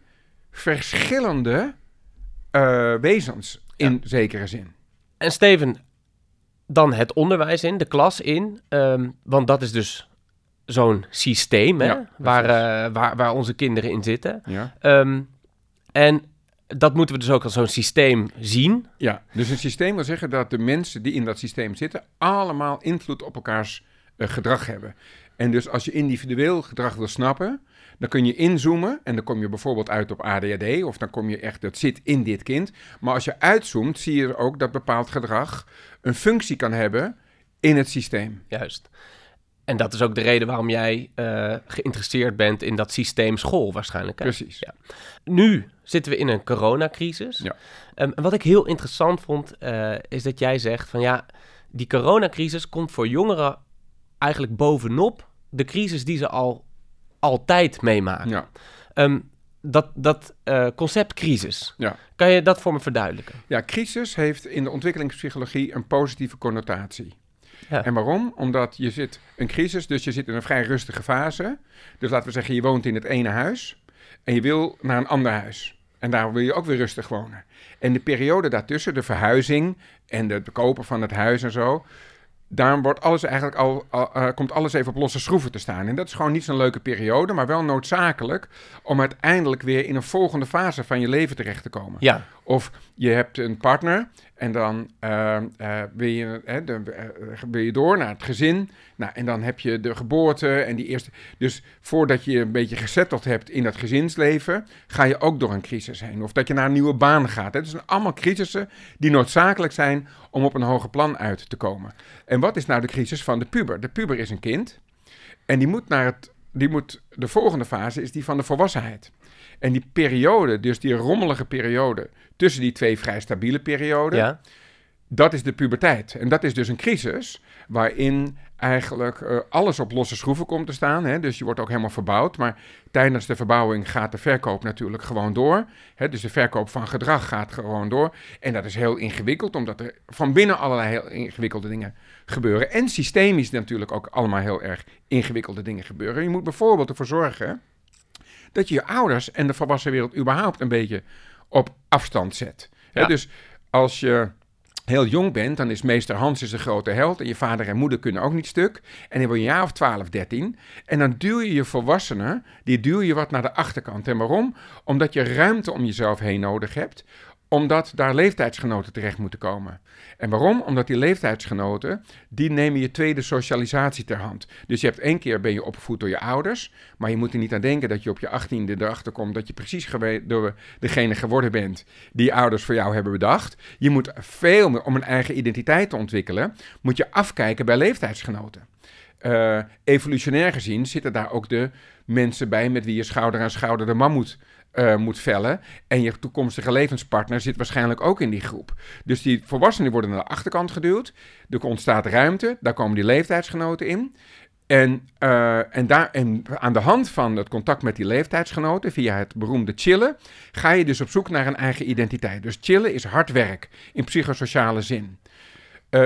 verschillende 0.52 1.74
eh, 2.52 2.94
wezens 2.96 3.66
in 3.76 4.02
zekere 4.04 4.48
zin. 4.48 4.72
En 5.18 5.32
Steven, 5.32 5.76
dan 6.68 6.94
het 6.94 7.14
onderwijs 7.14 7.64
in, 7.64 7.78
de 7.78 7.86
klas 7.86 8.22
in. 8.22 8.60
ehm, 8.70 9.10
want 9.24 9.48
dat 9.48 9.62
is 9.62 9.72
dus 9.72 10.10
zo'n 10.66 11.06
systeem 11.10 11.80
hè, 11.80 11.86
Ja, 11.86 12.10
waar, 12.18 12.44
eh, 12.44 12.94
waar, 12.94 13.16
waar 13.16 13.34
onze 13.34 13.54
kinderen 13.54 13.92
in 13.92 14.04
zitten. 14.04 14.42
Ja? 14.46 14.74
Ehm, 14.80 15.22
en 15.92 16.24
dat 16.68 16.94
moeten 16.94 17.16
we 17.16 17.22
dus 17.22 17.32
ook 17.32 17.44
als 17.44 17.54
zo'n 17.54 17.68
systeem 17.68 18.30
zien. 18.40 18.88
ja, 18.98 19.24
dus 19.34 19.50
een 19.50 19.58
systeem 19.58 19.96
wil 19.96 20.04
zeggen 20.04 20.30
dat 20.30 20.50
de 20.50 20.58
mensen 20.58 21.02
die 21.02 21.14
in 21.14 21.26
dat 21.26 21.40
systeem 21.40 21.76
zitten 21.76 22.04
allemaal 22.18 22.82
invloed 22.82 23.24
op 23.24 23.36
elkaars 23.36 23.84
eh, 24.18 24.28
gedrag 24.28 24.66
hebben. 24.66 24.96
En 25.36 25.52
dus 25.52 25.70
als 25.70 25.86
je 25.86 25.92
individueel 25.92 26.62
gedrag 26.62 26.96
wil 26.96 27.08
snappen, 27.08 27.62
dan 28.00 28.10
kun 28.10 28.26
je 28.26 28.36
inzoomen 28.36 29.00
en 29.04 29.16
dan 29.16 29.24
kom 29.24 29.40
je 29.40 29.50
bijvoorbeeld 29.50 29.90
uit 29.90 30.12
op 30.12 30.22
ADHD 30.22 30.84
of 30.84 30.98
dan 30.98 31.10
kom 31.10 31.30
je 31.30 31.40
echt, 31.40 31.62
dat 31.62 31.78
zit 31.78 32.00
in 32.04 32.24
dit 32.24 32.44
kind. 32.44 32.72
Maar 33.00 33.14
als 33.14 33.26
je 33.26 33.40
uitzoomt, 33.40 34.00
zie 34.00 34.16
je 34.16 34.36
ook 34.36 34.60
dat 34.60 34.72
bepaald 34.72 35.10
gedrag 35.10 35.68
een 36.08 36.16
functie 36.16 36.56
kan 36.56 36.72
hebben 36.72 37.18
in 37.60 37.78
het 37.78 37.90
systeem. 37.90 38.44
Juist. 38.48 38.90
En 39.66 39.78
dat 39.78 39.94
is 39.94 40.02
ook 40.02 40.16
de 40.16 40.22
reden 40.22 40.48
waarom 40.48 40.70
jij 40.70 41.12
eh, 41.16 41.56
geïnteresseerd 41.68 42.36
bent 42.36 42.62
in 42.62 42.76
dat 42.76 42.92
systeem 42.92 43.38
school 43.38 43.74
waarschijnlijk. 43.74 44.20
Hè? 44.20 44.26
Precies. 44.26 44.60
Ja. 44.60 44.74
Nu 45.24 45.70
zitten 45.84 46.12
we 46.12 46.18
in 46.18 46.28
een 46.28 46.44
coronacrisis. 46.44 47.38
Ja. 47.38 47.56
Ehm, 47.96 48.12
en 48.16 48.24
wat 48.24 48.34
ik 48.34 48.42
heel 48.42 48.66
interessant 48.66 49.22
vond, 49.22 49.58
eh, 49.58 49.96
is 50.08 50.24
dat 50.24 50.40
jij 50.40 50.60
zegt 50.60 50.90
van 50.90 51.00
ja, 51.02 51.26
die 51.72 51.88
coronacrisis 51.88 52.70
komt 52.70 52.92
voor 52.92 53.08
jongeren 53.08 53.58
eigenlijk 54.18 54.56
bovenop 54.56 55.28
de 55.50 55.64
crisis 55.64 56.06
die 56.06 56.18
ze 56.18 56.28
al 56.28 56.66
altijd 57.20 57.82
meemaken. 57.82 58.30
Ja. 58.30 58.50
Ehm, 58.94 59.20
dat 59.72 59.88
dat 59.96 60.34
eh, 60.44 60.68
concept 60.76 61.14
crisis, 61.14 61.74
Ja. 61.78 61.96
kan 62.16 62.32
je 62.32 62.42
dat 62.42 62.62
voor 62.62 62.74
me 62.74 62.80
verduidelijken? 62.80 63.36
ja, 63.48 63.64
crisis 63.66 64.16
heeft 64.16 64.46
in 64.46 64.64
de 64.64 64.70
ontwikkelingspsychologie 64.70 65.76
een 65.76 65.88
positieve 65.88 66.38
connotatie. 66.38 67.14
Ja. 67.70 67.84
En 67.86 67.94
waarom? 67.94 68.34
Omdat 68.36 68.78
je 68.78 68.92
zit 68.92 69.20
een 69.36 69.48
crisis, 69.48 69.88
dus 69.88 70.04
je 70.04 70.12
zit 70.12 70.28
in 70.28 70.34
een 70.34 70.42
vrij 70.42 70.62
rustige 70.64 71.04
fase. 71.04 71.58
Dus 72.00 72.10
laten 72.10 72.28
we 72.28 72.34
zeggen, 72.34 72.56
je 72.56 72.62
woont 72.62 72.86
in 72.86 72.96
het 72.96 73.04
ene 73.04 73.30
huis 73.30 73.82
en 74.24 74.34
je 74.34 74.42
wil 74.42 74.78
naar 74.82 74.98
een 74.98 75.08
ander 75.08 75.32
huis. 75.32 75.76
En 76.00 76.12
daar 76.12 76.34
wil 76.34 76.42
je 76.42 76.54
ook 76.54 76.66
weer 76.66 76.78
rustig 76.78 77.08
wonen. 77.08 77.44
En 77.80 77.94
de 77.94 78.00
periode 78.00 78.50
daartussen, 78.50 78.94
de 78.94 79.04
verhuizing 79.04 79.78
en 80.08 80.30
het 80.30 80.52
kopen 80.52 80.84
van 80.84 81.02
het 81.02 81.12
huis 81.12 81.44
en 81.44 81.52
zo, 81.52 81.86
daar 82.48 82.82
wordt 82.82 83.02
alles 83.02 83.24
eigenlijk 83.24 83.56
al, 83.56 83.86
al- 83.90 84.14
eh, 84.14 84.28
komt 84.36 84.52
alles 84.52 84.74
even 84.74 84.92
op 84.94 84.98
losse 84.98 85.20
schroeven 85.20 85.52
te 85.52 85.60
staan. 85.60 85.88
En 85.88 85.96
dat 85.96 86.08
is 86.08 86.14
gewoon 86.14 86.32
niet 86.32 86.44
zo'n 86.44 86.58
leuke 86.58 86.80
periode, 86.80 87.34
maar 87.34 87.48
wel 87.48 87.64
noodzakelijk 87.64 88.48
om 88.84 89.00
uiteindelijk 89.00 89.62
weer 89.62 89.86
in 89.86 89.96
een 89.96 90.04
volgende 90.04 90.46
fase 90.46 90.84
van 90.84 91.00
je 91.00 91.08
leven 91.08 91.36
terecht 91.36 91.64
te 91.64 91.70
komen. 91.70 91.96
Ja, 92.00 92.26
Of 92.48 92.72
je 92.94 93.10
hebt 93.10 93.38
een 93.38 93.58
partner 93.58 94.08
en 94.34 94.52
dan 94.52 94.90
eh, 95.00 95.36
eh, 95.36 95.84
wil, 95.94 96.08
je, 96.08 96.42
eh, 96.46 97.64
je 97.64 97.72
door 97.72 97.98
naar 97.98 98.10
het 98.10 98.24
gezin. 98.24 98.70
Nou, 98.96 99.12
en 99.16 99.26
dan 99.26 99.42
heb 99.42 99.60
je 99.60 99.80
de 99.80 99.96
geboorte 99.96 100.60
en 100.60 100.76
die 100.76 100.86
eerste. 100.86 101.12
Dus 101.38 101.64
voordat 101.82 102.24
je 102.24 102.32
je 102.32 102.40
een 102.40 102.52
beetje 102.52 102.76
gezetteld 102.76 103.24
hebt 103.24 103.50
in 103.50 103.64
dat 103.64 103.76
gezinsleven, 103.76 104.68
ga 104.88 105.04
je 105.04 105.20
ook 105.20 105.40
door 105.40 105.54
een 105.54 105.62
crisis 105.62 106.00
heen. 106.00 106.24
Of 106.24 106.32
dat 106.32 106.48
je 106.48 106.54
naar 106.54 106.66
een 106.66 106.72
nieuwe 106.72 106.94
baan 106.94 107.30
gaat. 107.30 107.54
Het 107.54 107.68
zijn 107.68 107.84
allemaal 107.86 108.14
crisissen 108.14 108.70
die 108.98 109.12
noodzakelijk 109.12 109.74
zijn 109.74 110.08
om 110.30 110.44
op 110.44 110.54
een 110.54 110.62
hoger 110.62 110.90
plan 110.90 111.18
uit 111.18 111.50
te 111.50 111.56
komen. 111.56 111.94
En 112.26 112.40
wat 112.40 112.56
is 112.56 112.66
nou 112.66 112.82
de 112.82 112.88
crisis 112.88 113.24
van 113.24 113.40
de 113.40 113.46
puber? 113.46 113.80
De 113.80 113.90
puber 113.90 114.20
is 114.20 114.30
een 114.30 114.40
kind 114.40 114.80
en 115.46 115.60
die 115.60 115.68
moet 115.68 115.88
naar 115.88 116.06
het. 116.06 116.32
Die 116.52 116.70
moet, 116.70 117.02
de 117.10 117.28
volgende 117.28 117.66
fase 117.66 118.02
is 118.02 118.12
die 118.12 118.24
van 118.24 118.38
de 118.38 118.44
volwassenheid. 118.44 119.12
En 119.60 119.72
die 119.72 119.84
periode, 119.94 120.60
dus 120.60 120.80
die 120.80 120.94
rommelige 120.94 121.46
periode 121.46 122.10
tussen 122.36 122.62
die 122.62 122.72
twee 122.72 123.00
vrij 123.00 123.20
stabiele 123.20 123.60
perioden, 123.60 124.20
Ja. 124.20 124.40
dat 125.08 125.34
is 125.34 125.44
de 125.44 125.54
puberteit. 125.54 126.16
En 126.16 126.30
dat 126.30 126.44
is 126.44 126.54
dus 126.54 126.68
een 126.68 126.76
crisis 126.76 127.42
waarin 127.68 128.38
eigenlijk 128.58 129.22
eh, 129.22 129.38
alles 129.50 129.80
op 129.80 129.92
losse 129.92 130.16
schroeven 130.16 130.46
komt 130.46 130.68
te 130.68 130.74
staan. 130.74 131.06
Hè? 131.06 131.20
Dus 131.20 131.38
je 131.38 131.44
wordt 131.44 131.60
ook 131.60 131.68
helemaal 131.68 131.90
verbouwd. 131.90 132.38
Maar 132.38 132.60
tijdens 132.92 133.26
de 133.26 133.36
verbouwing 133.36 133.92
gaat 133.92 134.12
de 134.12 134.18
verkoop 134.18 134.64
natuurlijk 134.64 135.04
gewoon 135.04 135.34
door. 135.34 135.66
Hè? 135.96 136.10
Dus 136.10 136.22
de 136.22 136.30
verkoop 136.30 136.70
van 136.70 136.88
gedrag 136.88 137.28
gaat 137.28 137.52
gewoon 137.54 137.90
door. 137.90 138.16
En 138.40 138.54
dat 138.54 138.66
is 138.66 138.76
heel 138.76 138.96
ingewikkeld, 138.96 139.56
omdat 139.56 139.80
er 139.80 139.94
van 140.08 140.34
binnen 140.34 140.58
allerlei 140.58 140.90
heel 140.90 141.10
ingewikkelde 141.10 141.68
dingen 141.68 141.94
gebeuren. 142.26 142.72
En 142.72 142.90
systemisch 142.90 143.52
natuurlijk 143.52 143.92
ook 143.92 144.08
allemaal 144.08 144.42
heel 144.42 144.62
erg 144.62 144.86
ingewikkelde 145.08 145.62
dingen 145.62 145.84
gebeuren. 145.84 146.24
Je 146.24 146.30
moet 146.30 146.44
bijvoorbeeld 146.44 146.90
ervoor 146.90 147.06
zorgen 147.06 147.62
dat 148.52 148.68
je 148.68 148.74
je 148.74 148.86
ouders 148.86 149.32
en 149.32 149.48
de 149.48 149.54
volwassen 149.54 149.92
wereld 149.92 150.18
überhaupt 150.18 150.62
een 150.62 150.68
beetje 150.68 151.04
op 151.48 151.70
afstand 151.90 152.36
zet. 152.36 152.70
Ja. 152.94 153.06
Dus 153.06 153.30
als 153.70 154.00
je 154.00 154.30
heel 154.86 155.06
jong 155.06 155.34
bent, 155.34 155.58
dan 155.58 155.72
is 155.72 155.82
meester 155.82 156.16
Hans 156.16 156.42
is 156.42 156.52
een 156.52 156.60
grote 156.60 156.92
held. 156.92 157.20
En 157.20 157.28
je 157.28 157.36
vader 157.36 157.68
en 157.68 157.78
moeder 157.78 158.00
kunnen 158.00 158.22
ook 158.22 158.34
niet 158.34 158.48
stuk. 158.48 158.82
En 159.10 159.20
dan 159.20 159.30
ben 159.30 159.40
je 159.40 159.48
een 159.48 159.54
jaar 159.54 159.64
of 159.64 159.72
12, 159.72 160.10
13. 160.10 160.58
En 160.86 161.00
dan 161.00 161.16
duw 161.18 161.40
je 161.40 161.54
je 161.54 161.66
volwassenen, 161.66 162.46
die 162.64 162.80
duw 162.80 163.02
je 163.02 163.14
wat 163.14 163.32
naar 163.32 163.42
de 163.42 163.54
achterkant. 163.54 164.08
En 164.08 164.18
waarom? 164.18 164.56
Omdat 164.84 165.14
je 165.14 165.24
ruimte 165.24 165.72
om 165.72 165.86
jezelf 165.86 166.20
heen 166.20 166.40
nodig 166.40 166.74
hebt 166.74 167.04
omdat 167.48 167.92
daar 167.96 168.16
leeftijdsgenoten 168.16 168.94
terecht 168.94 169.18
moeten 169.18 169.40
komen. 169.40 169.80
En 170.18 170.30
waarom? 170.30 170.62
Omdat 170.62 170.88
die 170.88 170.98
leeftijdsgenoten, 170.98 172.04
die 172.30 172.52
nemen 172.52 172.80
je 172.80 172.92
tweede 172.92 173.22
socialisatie 173.22 174.04
ter 174.04 174.18
hand. 174.18 174.48
Dus 174.68 174.82
je 174.82 174.88
hebt 174.88 175.00
één 175.00 175.20
keer 175.20 175.40
ben 175.40 175.54
je 175.54 175.64
opgevoed 175.64 176.00
door 176.00 176.10
je 176.10 176.20
ouders, 176.20 176.74
maar 176.98 177.10
je 177.10 177.18
moet 177.18 177.34
er 177.34 177.40
niet 177.40 177.54
aan 177.54 177.62
denken 177.62 177.90
dat 177.90 178.04
je 178.04 178.10
op 178.10 178.20
je 178.20 178.30
achttiende 178.30 178.76
erachter 178.80 179.12
komt 179.12 179.34
dat 179.34 179.48
je 179.48 179.54
precies 179.54 179.90
door 180.24 180.54
degene 180.80 181.16
geworden 181.16 181.52
bent 181.52 181.86
die 182.12 182.34
ouders 182.34 182.64
voor 182.64 182.76
jou 182.76 182.94
hebben 182.94 183.12
bedacht. 183.12 183.58
Je 183.80 183.90
moet 183.90 184.12
veel 184.16 184.70
meer, 184.70 184.84
om 184.84 184.96
een 184.96 185.04
eigen 185.04 185.38
identiteit 185.38 185.90
te 185.90 185.96
ontwikkelen, 185.96 186.56
moet 186.82 186.98
je 186.98 187.12
afkijken 187.12 187.66
bij 187.66 187.78
leeftijdsgenoten. 187.78 188.68
Eh, 189.18 189.60
evolutionair 189.84 190.54
gezien 190.54 190.86
zitten 190.86 191.14
daar 191.14 191.32
ook 191.32 191.50
de 191.50 191.70
mensen 192.06 192.50
bij 192.50 192.70
met 192.70 192.86
wie 192.86 192.96
je 192.96 193.04
schouder 193.04 193.42
aan 193.42 193.50
schouder 193.50 193.86
de 193.86 193.94
mammoet 193.94 194.38
eh, 194.78 194.96
moet 194.96 195.20
vellen. 195.20 195.62
En 195.88 196.02
je 196.02 196.20
toekomstige 196.20 196.72
levenspartner 196.72 197.42
zit 197.42 197.58
waarschijnlijk 197.58 198.02
ook 198.02 198.22
in 198.22 198.30
die 198.30 198.42
groep. 198.42 198.74
Dus 199.06 199.22
die 199.22 199.42
volwassenen 199.46 199.92
worden 199.92 200.10
naar 200.10 200.20
de 200.20 200.30
achterkant 200.30 200.72
geduwd. 200.72 201.14
Er 201.50 201.64
ontstaat 201.64 202.06
ruimte, 202.06 202.58
daar 202.60 202.74
komen 202.74 202.96
die 202.96 203.04
leeftijdsgenoten 203.04 203.88
in. 203.88 204.16
En, 204.68 205.08
eh, 205.18 205.76
en, 205.78 205.88
daar, 205.88 206.12
en 206.12 206.44
aan 206.54 206.74
de 206.74 206.80
hand 206.80 207.10
van 207.10 207.36
het 207.36 207.50
contact 207.50 207.82
met 207.82 207.96
die 207.96 208.06
leeftijdsgenoten, 208.06 208.92
via 208.92 209.18
het 209.18 209.36
beroemde 209.36 209.74
chillen, 209.76 210.18
ga 210.52 210.72
je 210.72 210.86
dus 210.86 211.02
op 211.02 211.10
zoek 211.10 211.30
naar 211.30 211.48
een 211.48 211.56
eigen 211.56 211.90
identiteit. 211.90 212.44
Dus 212.44 212.58
chillen 212.62 212.94
is 212.94 213.04
hard 213.04 213.32
werk 213.32 213.70
in 213.94 214.04
psychosociale 214.04 214.82
zin. 214.82 215.18
Eh, 215.90 216.04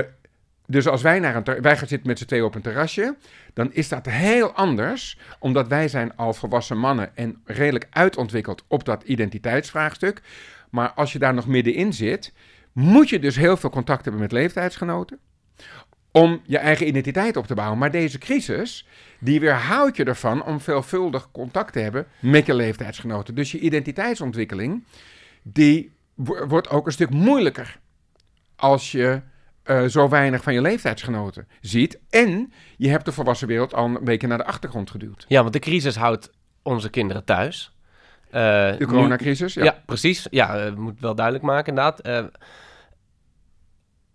dus 0.66 0.86
als 0.86 1.02
wij, 1.02 1.18
naar 1.18 1.36
een 1.36 1.62
wij 1.62 1.76
gaan 1.76 1.88
zitten 1.88 2.08
met 2.08 2.18
z'n 2.18 2.24
tweeën 2.24 2.44
op 2.44 2.54
een 2.54 2.62
terrasje, 2.62 3.16
dan 3.54 3.72
is 3.72 3.88
dat 3.88 4.06
heel 4.06 4.52
anders, 4.52 5.18
omdat 5.38 5.68
wij 5.68 5.88
zijn 5.88 6.16
al 6.16 6.32
volwassen 6.34 6.78
mannen 6.78 7.16
en 7.16 7.40
redelijk 7.44 7.86
uitontwikkeld 7.90 8.64
op 8.68 8.84
dat 8.84 9.02
identiteitsvraagstuk. 9.02 10.22
Maar 10.70 10.92
als 10.92 11.12
je 11.12 11.18
daar 11.18 11.34
nog 11.34 11.46
middenin 11.46 11.92
zit, 11.92 12.32
moet 12.72 13.08
je 13.08 13.18
dus 13.18 13.36
heel 13.36 13.56
veel 13.56 13.70
contact 13.70 14.02
hebben 14.04 14.22
met 14.22 14.32
leeftijdsgenoten 14.32 15.18
om 16.12 16.40
je 16.44 16.58
eigen 16.58 16.86
identiteit 16.86 17.36
op 17.36 17.46
te 17.46 17.54
bouwen. 17.54 17.78
Maar 17.78 17.90
deze 17.90 18.18
crisis, 18.18 18.86
die 19.20 19.40
weerhoudt 19.40 19.96
je 19.96 20.04
ervan 20.04 20.44
om 20.44 20.60
veelvuldig 20.60 21.30
contact 21.30 21.72
te 21.72 21.78
hebben 21.78 22.06
met 22.18 22.46
je 22.46 22.54
leeftijdsgenoten. 22.54 23.34
Dus 23.34 23.52
je 23.52 23.58
identiteitsontwikkeling, 23.58 24.84
die 25.42 25.92
wo- 26.14 26.46
wordt 26.46 26.68
ook 26.68 26.86
een 26.86 26.92
stuk 26.92 27.10
moeilijker 27.10 27.78
als 28.56 28.92
je 28.92 29.20
eh, 29.62 29.84
zo 29.84 30.08
weinig 30.08 30.42
van 30.42 30.54
je 30.54 30.60
leeftijdsgenoten 30.60 31.48
ziet. 31.60 31.98
En 32.10 32.52
je 32.76 32.88
hebt 32.88 33.04
de 33.04 33.12
volwassen 33.12 33.48
wereld 33.48 33.74
al 33.74 33.84
een 33.84 33.98
beetje 34.04 34.26
naar 34.26 34.38
de 34.38 34.44
achtergrond 34.46 34.90
geduwd. 34.90 35.24
ja, 35.28 35.40
want 35.40 35.52
de 35.52 35.58
crisis 35.58 35.96
houdt 35.96 36.30
onze 36.62 36.90
kinderen 36.90 37.24
thuis. 37.24 37.76
Eh, 38.30 38.42
De 38.42 38.76
nu- 38.78 38.86
coronacrisis, 38.86 39.54
ja. 39.54 39.64
Ja, 39.64 39.82
precies. 39.86 40.26
Ja, 40.30 40.58
eh, 40.58 40.74
moet 40.74 41.00
wel 41.00 41.14
duidelijk 41.14 41.44
maken 41.44 41.68
inderdaad. 41.76 42.30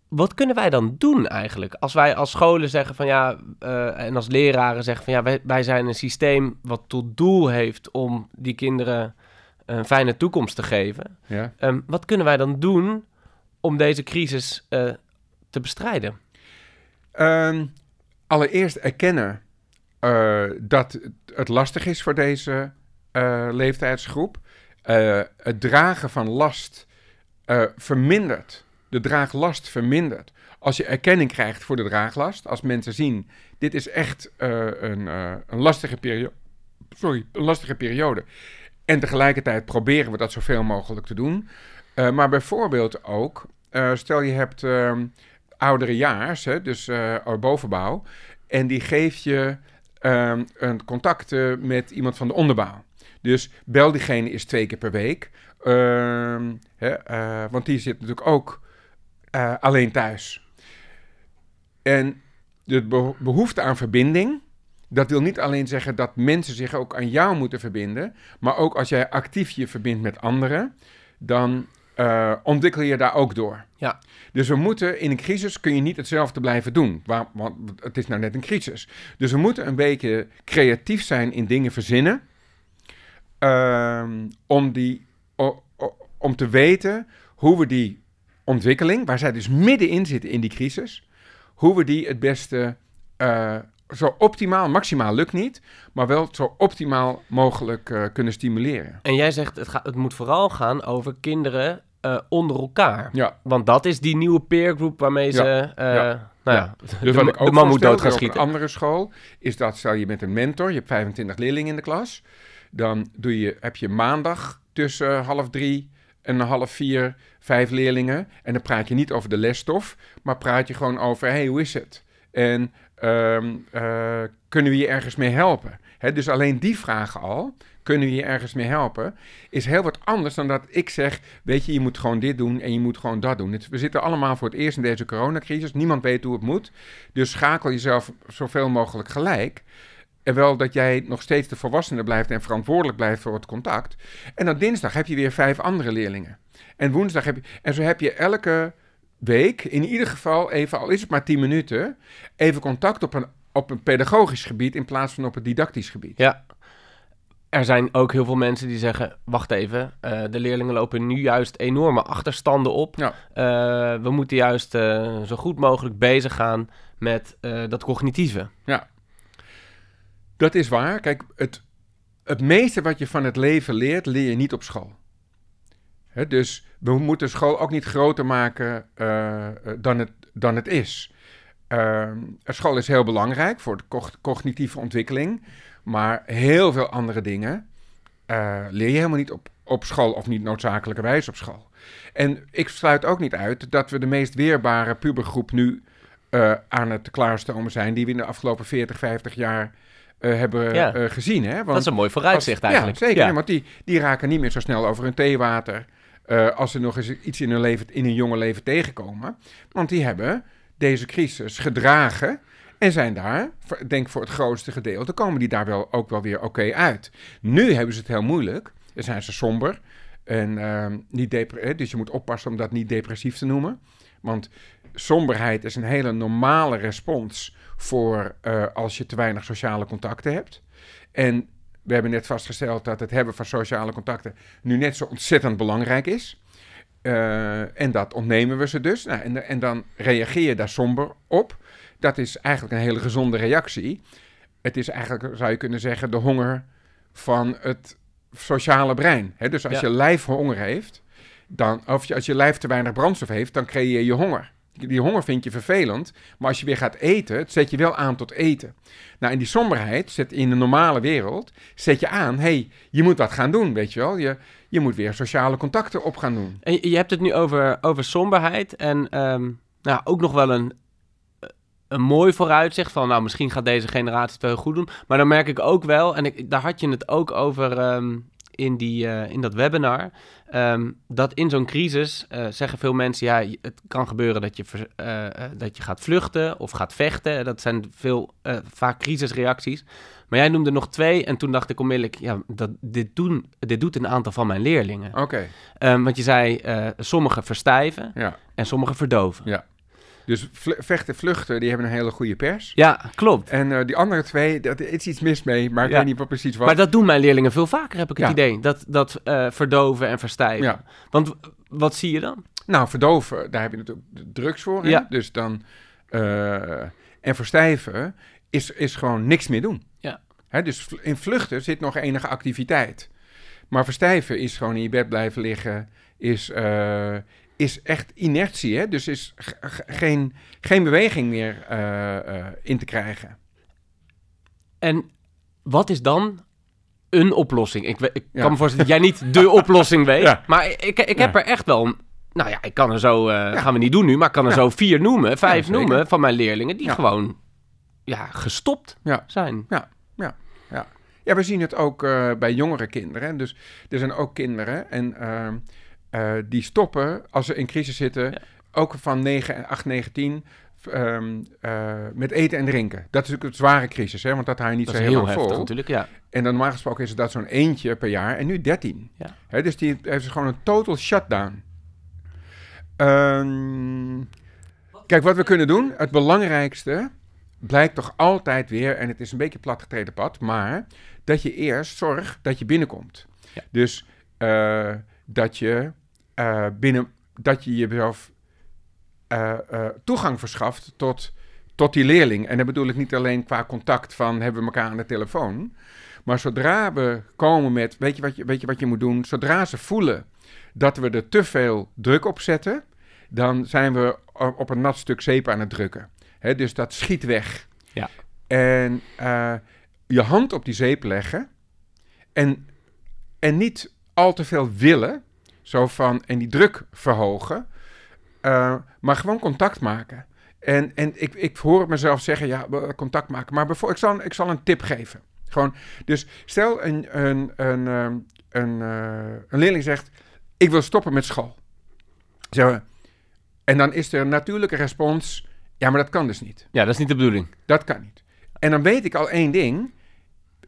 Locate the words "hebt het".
266.95-267.19